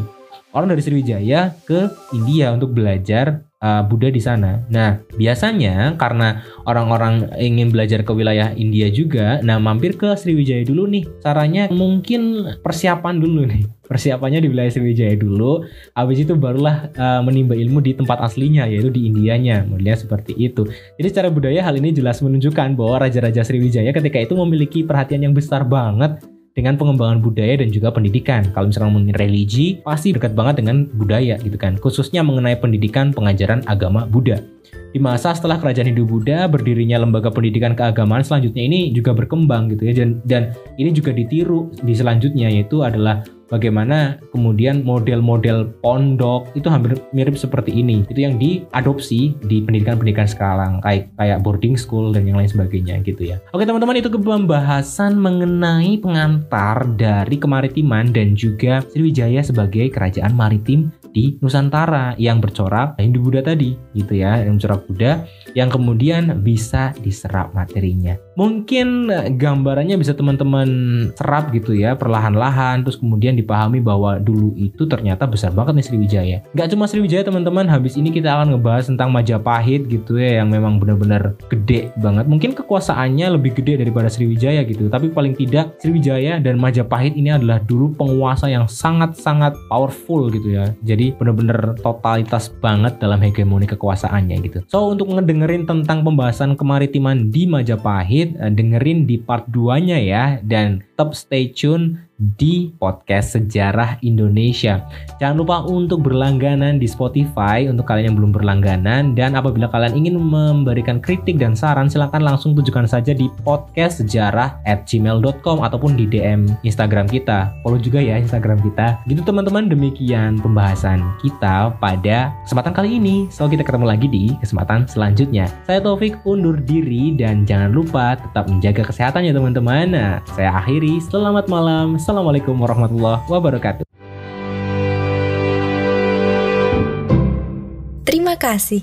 orang 0.54 0.74
dari 0.74 0.82
Sriwijaya 0.82 1.54
ke 1.66 1.90
India 2.14 2.54
untuk 2.54 2.74
belajar 2.74 3.47
uh, 3.62 3.82
Buddha 3.86 4.10
di 4.10 4.22
sana. 4.22 4.62
Nah, 4.70 5.02
biasanya 5.18 5.98
karena 5.98 6.42
orang-orang 6.66 7.30
ingin 7.38 7.70
belajar 7.74 8.02
ke 8.06 8.12
wilayah 8.14 8.54
India 8.54 8.90
juga, 8.90 9.42
nah 9.42 9.58
mampir 9.58 9.98
ke 9.98 10.14
Sriwijaya 10.14 10.62
dulu 10.66 10.86
nih. 10.90 11.04
Caranya 11.22 11.70
mungkin 11.70 12.54
persiapan 12.62 13.18
dulu 13.18 13.46
nih. 13.48 13.62
Persiapannya 13.88 14.44
di 14.44 14.52
wilayah 14.52 14.68
Sriwijaya 14.68 15.16
dulu, 15.16 15.64
habis 15.96 16.20
itu 16.20 16.36
barulah 16.36 16.92
uh, 16.92 17.24
menimba 17.24 17.56
ilmu 17.56 17.80
di 17.80 17.96
tempat 17.96 18.20
aslinya 18.20 18.68
yaitu 18.68 18.92
di 18.92 19.08
Indianya. 19.08 19.64
Modelnya 19.64 19.96
seperti 19.96 20.36
itu. 20.36 20.68
Jadi 21.00 21.08
secara 21.08 21.32
budaya 21.32 21.64
hal 21.64 21.80
ini 21.80 21.96
jelas 21.96 22.20
menunjukkan 22.20 22.76
bahwa 22.76 23.08
raja-raja 23.08 23.40
Sriwijaya 23.40 23.88
ketika 23.96 24.20
itu 24.20 24.36
memiliki 24.36 24.84
perhatian 24.84 25.24
yang 25.24 25.32
besar 25.32 25.64
banget 25.64 26.20
dengan 26.58 26.74
pengembangan 26.74 27.22
budaya 27.22 27.62
dan 27.62 27.70
juga 27.70 27.94
pendidikan. 27.94 28.42
Kalau 28.50 28.66
misalkan 28.66 28.90
ngomongin 28.90 29.14
religi, 29.14 29.78
pasti 29.86 30.10
dekat 30.10 30.34
banget 30.34 30.58
dengan 30.58 30.90
budaya 30.98 31.38
gitu 31.38 31.54
kan. 31.54 31.78
Khususnya 31.78 32.26
mengenai 32.26 32.58
pendidikan 32.58 33.14
pengajaran 33.14 33.62
agama 33.70 34.02
Buddha. 34.10 34.42
Di 34.90 34.98
masa 34.98 35.36
setelah 35.36 35.60
kerajaan 35.62 35.94
Hindu 35.94 36.08
Buddha 36.08 36.50
berdirinya 36.50 36.98
lembaga 36.98 37.30
pendidikan 37.30 37.78
keagamaan 37.78 38.26
selanjutnya 38.26 38.66
ini 38.66 38.90
juga 38.90 39.12
berkembang 39.14 39.70
gitu 39.70 39.84
ya 39.84 39.92
dan, 40.02 40.10
dan 40.24 40.42
ini 40.80 40.90
juga 40.96 41.12
ditiru 41.12 41.68
di 41.84 41.92
selanjutnya 41.92 42.48
yaitu 42.48 42.80
adalah 42.80 43.20
bagaimana 43.48 44.20
kemudian 44.30 44.84
model-model 44.84 45.72
pondok 45.80 46.52
itu 46.54 46.68
hampir 46.68 46.96
mirip 47.12 47.34
seperti 47.34 47.74
ini. 47.74 48.04
Itu 48.06 48.20
yang 48.20 48.36
diadopsi 48.36 49.36
di 49.44 49.64
pendidikan-pendidikan 49.64 50.28
sekarang 50.28 50.72
kayak 50.84 51.10
kayak 51.16 51.40
boarding 51.42 51.74
school 51.74 52.12
dan 52.12 52.28
yang 52.28 52.38
lain 52.38 52.48
sebagainya 52.48 53.00
gitu 53.02 53.34
ya. 53.34 53.36
Oke 53.52 53.64
teman-teman 53.64 53.98
itu 53.98 54.08
pembahasan 54.12 55.16
mengenai 55.16 55.98
pengantar 55.98 56.84
dari 56.94 57.36
kemaritiman 57.40 58.12
dan 58.12 58.36
juga 58.36 58.84
Sriwijaya 58.92 59.40
sebagai 59.40 59.88
kerajaan 59.88 60.36
maritim 60.36 60.92
di 61.12 61.40
Nusantara 61.40 62.12
yang 62.20 62.38
bercorak 62.38 63.00
Hindu 63.00 63.24
Buddha 63.24 63.40
tadi 63.40 63.74
gitu 63.96 64.12
ya 64.12 64.44
yang 64.44 64.60
bercorak 64.60 64.82
Buddha 64.86 65.12
yang 65.56 65.72
kemudian 65.72 66.44
bisa 66.44 66.92
diserap 67.00 67.56
materinya. 67.56 68.14
Mungkin 68.36 69.10
gambarannya 69.40 69.96
bisa 69.98 70.14
teman-teman 70.14 70.68
serap 71.16 71.50
gitu 71.50 71.74
ya 71.74 71.96
perlahan-lahan 71.96 72.84
terus 72.84 73.00
kemudian 73.00 73.34
dipahami 73.38 73.78
bahwa 73.78 74.18
dulu 74.18 74.52
itu 74.58 74.84
ternyata 74.90 75.24
besar 75.24 75.54
banget 75.54 75.78
nih 75.78 75.86
Sriwijaya. 75.86 76.38
Gak 76.52 76.74
cuma 76.74 76.90
Sriwijaya 76.90 77.22
teman-teman, 77.22 77.70
habis 77.70 77.94
ini 77.94 78.10
kita 78.10 78.34
akan 78.34 78.58
ngebahas 78.58 78.90
tentang 78.90 79.14
Majapahit 79.14 79.86
gitu 79.86 80.18
ya 80.18 80.42
yang 80.42 80.50
memang 80.50 80.82
benar-benar 80.82 81.38
gede 81.46 81.94
banget. 82.02 82.26
Mungkin 82.26 82.52
kekuasaannya 82.58 83.38
lebih 83.38 83.54
gede 83.58 83.80
daripada 83.86 84.10
Sriwijaya 84.10 84.66
gitu, 84.66 84.90
tapi 84.90 85.08
paling 85.14 85.38
tidak 85.38 85.78
Sriwijaya 85.78 86.42
dan 86.42 86.58
Majapahit 86.58 87.14
ini 87.14 87.30
adalah 87.30 87.62
dulu 87.62 87.94
penguasa 87.94 88.50
yang 88.50 88.66
sangat-sangat 88.66 89.54
powerful 89.70 90.26
gitu 90.34 90.58
ya. 90.58 90.74
Jadi 90.82 91.14
benar-benar 91.14 91.78
totalitas 91.80 92.50
banget 92.58 92.98
dalam 92.98 93.22
hegemoni 93.22 93.68
kekuasaannya 93.70 94.36
gitu. 94.42 94.58
So 94.66 94.90
untuk 94.90 95.12
ngedengerin 95.14 95.68
tentang 95.68 96.02
pembahasan 96.02 96.58
kemaritiman 96.58 97.30
di 97.30 97.46
Majapahit, 97.46 98.34
eh, 98.38 98.52
dengerin 98.52 99.06
di 99.06 99.20
part 99.20 99.46
2-nya 99.52 99.98
ya 100.00 100.24
dan 100.42 100.82
tetap 100.98 101.14
stay 101.14 101.46
tune 101.54 102.07
di 102.18 102.74
podcast 102.82 103.38
Sejarah 103.38 104.02
Indonesia. 104.02 104.82
Jangan 105.22 105.36
lupa 105.38 105.62
untuk 105.62 106.02
berlangganan 106.02 106.82
di 106.82 106.90
Spotify 106.90 107.70
untuk 107.70 107.86
kalian 107.86 108.12
yang 108.12 108.16
belum 108.18 108.32
berlangganan 108.34 109.14
dan 109.14 109.38
apabila 109.38 109.70
kalian 109.70 109.94
ingin 109.94 110.18
memberikan 110.18 110.98
kritik 110.98 111.38
dan 111.38 111.54
saran 111.54 111.86
silahkan 111.86 112.18
langsung 112.18 112.58
tujukan 112.58 112.90
saja 112.90 113.14
di 113.14 113.30
podcast 113.46 114.02
sejarah 114.02 114.58
at 114.66 114.82
gmail.com 114.90 115.62
ataupun 115.62 115.94
di 115.94 116.10
DM 116.10 116.50
Instagram 116.66 117.06
kita. 117.06 117.54
Follow 117.62 117.78
juga 117.78 118.02
ya 118.02 118.18
Instagram 118.18 118.58
kita. 118.66 118.98
Gitu 119.06 119.22
teman-teman 119.22 119.70
demikian 119.70 120.42
pembahasan 120.42 120.98
kita 121.22 121.70
pada 121.78 122.34
kesempatan 122.42 122.74
kali 122.74 122.98
ini. 122.98 123.30
So 123.30 123.46
kita 123.46 123.62
ketemu 123.62 123.86
lagi 123.94 124.10
di 124.10 124.34
kesempatan 124.42 124.90
selanjutnya. 124.90 125.46
Saya 125.70 125.78
Taufik 125.78 126.18
undur 126.26 126.58
diri 126.58 127.14
dan 127.14 127.46
jangan 127.46 127.70
lupa 127.70 128.18
tetap 128.18 128.50
menjaga 128.50 128.82
kesehatan 128.90 129.22
ya 129.22 129.30
teman-teman. 129.30 129.94
Nah, 129.94 130.18
saya 130.34 130.50
akhiri. 130.58 130.98
Selamat 130.98 131.46
malam. 131.46 131.94
Assalamualaikum 132.08 132.56
warahmatullahi 132.56 133.20
wabarakatuh. 133.28 133.84
Terima 138.08 138.32
kasih. 138.40 138.80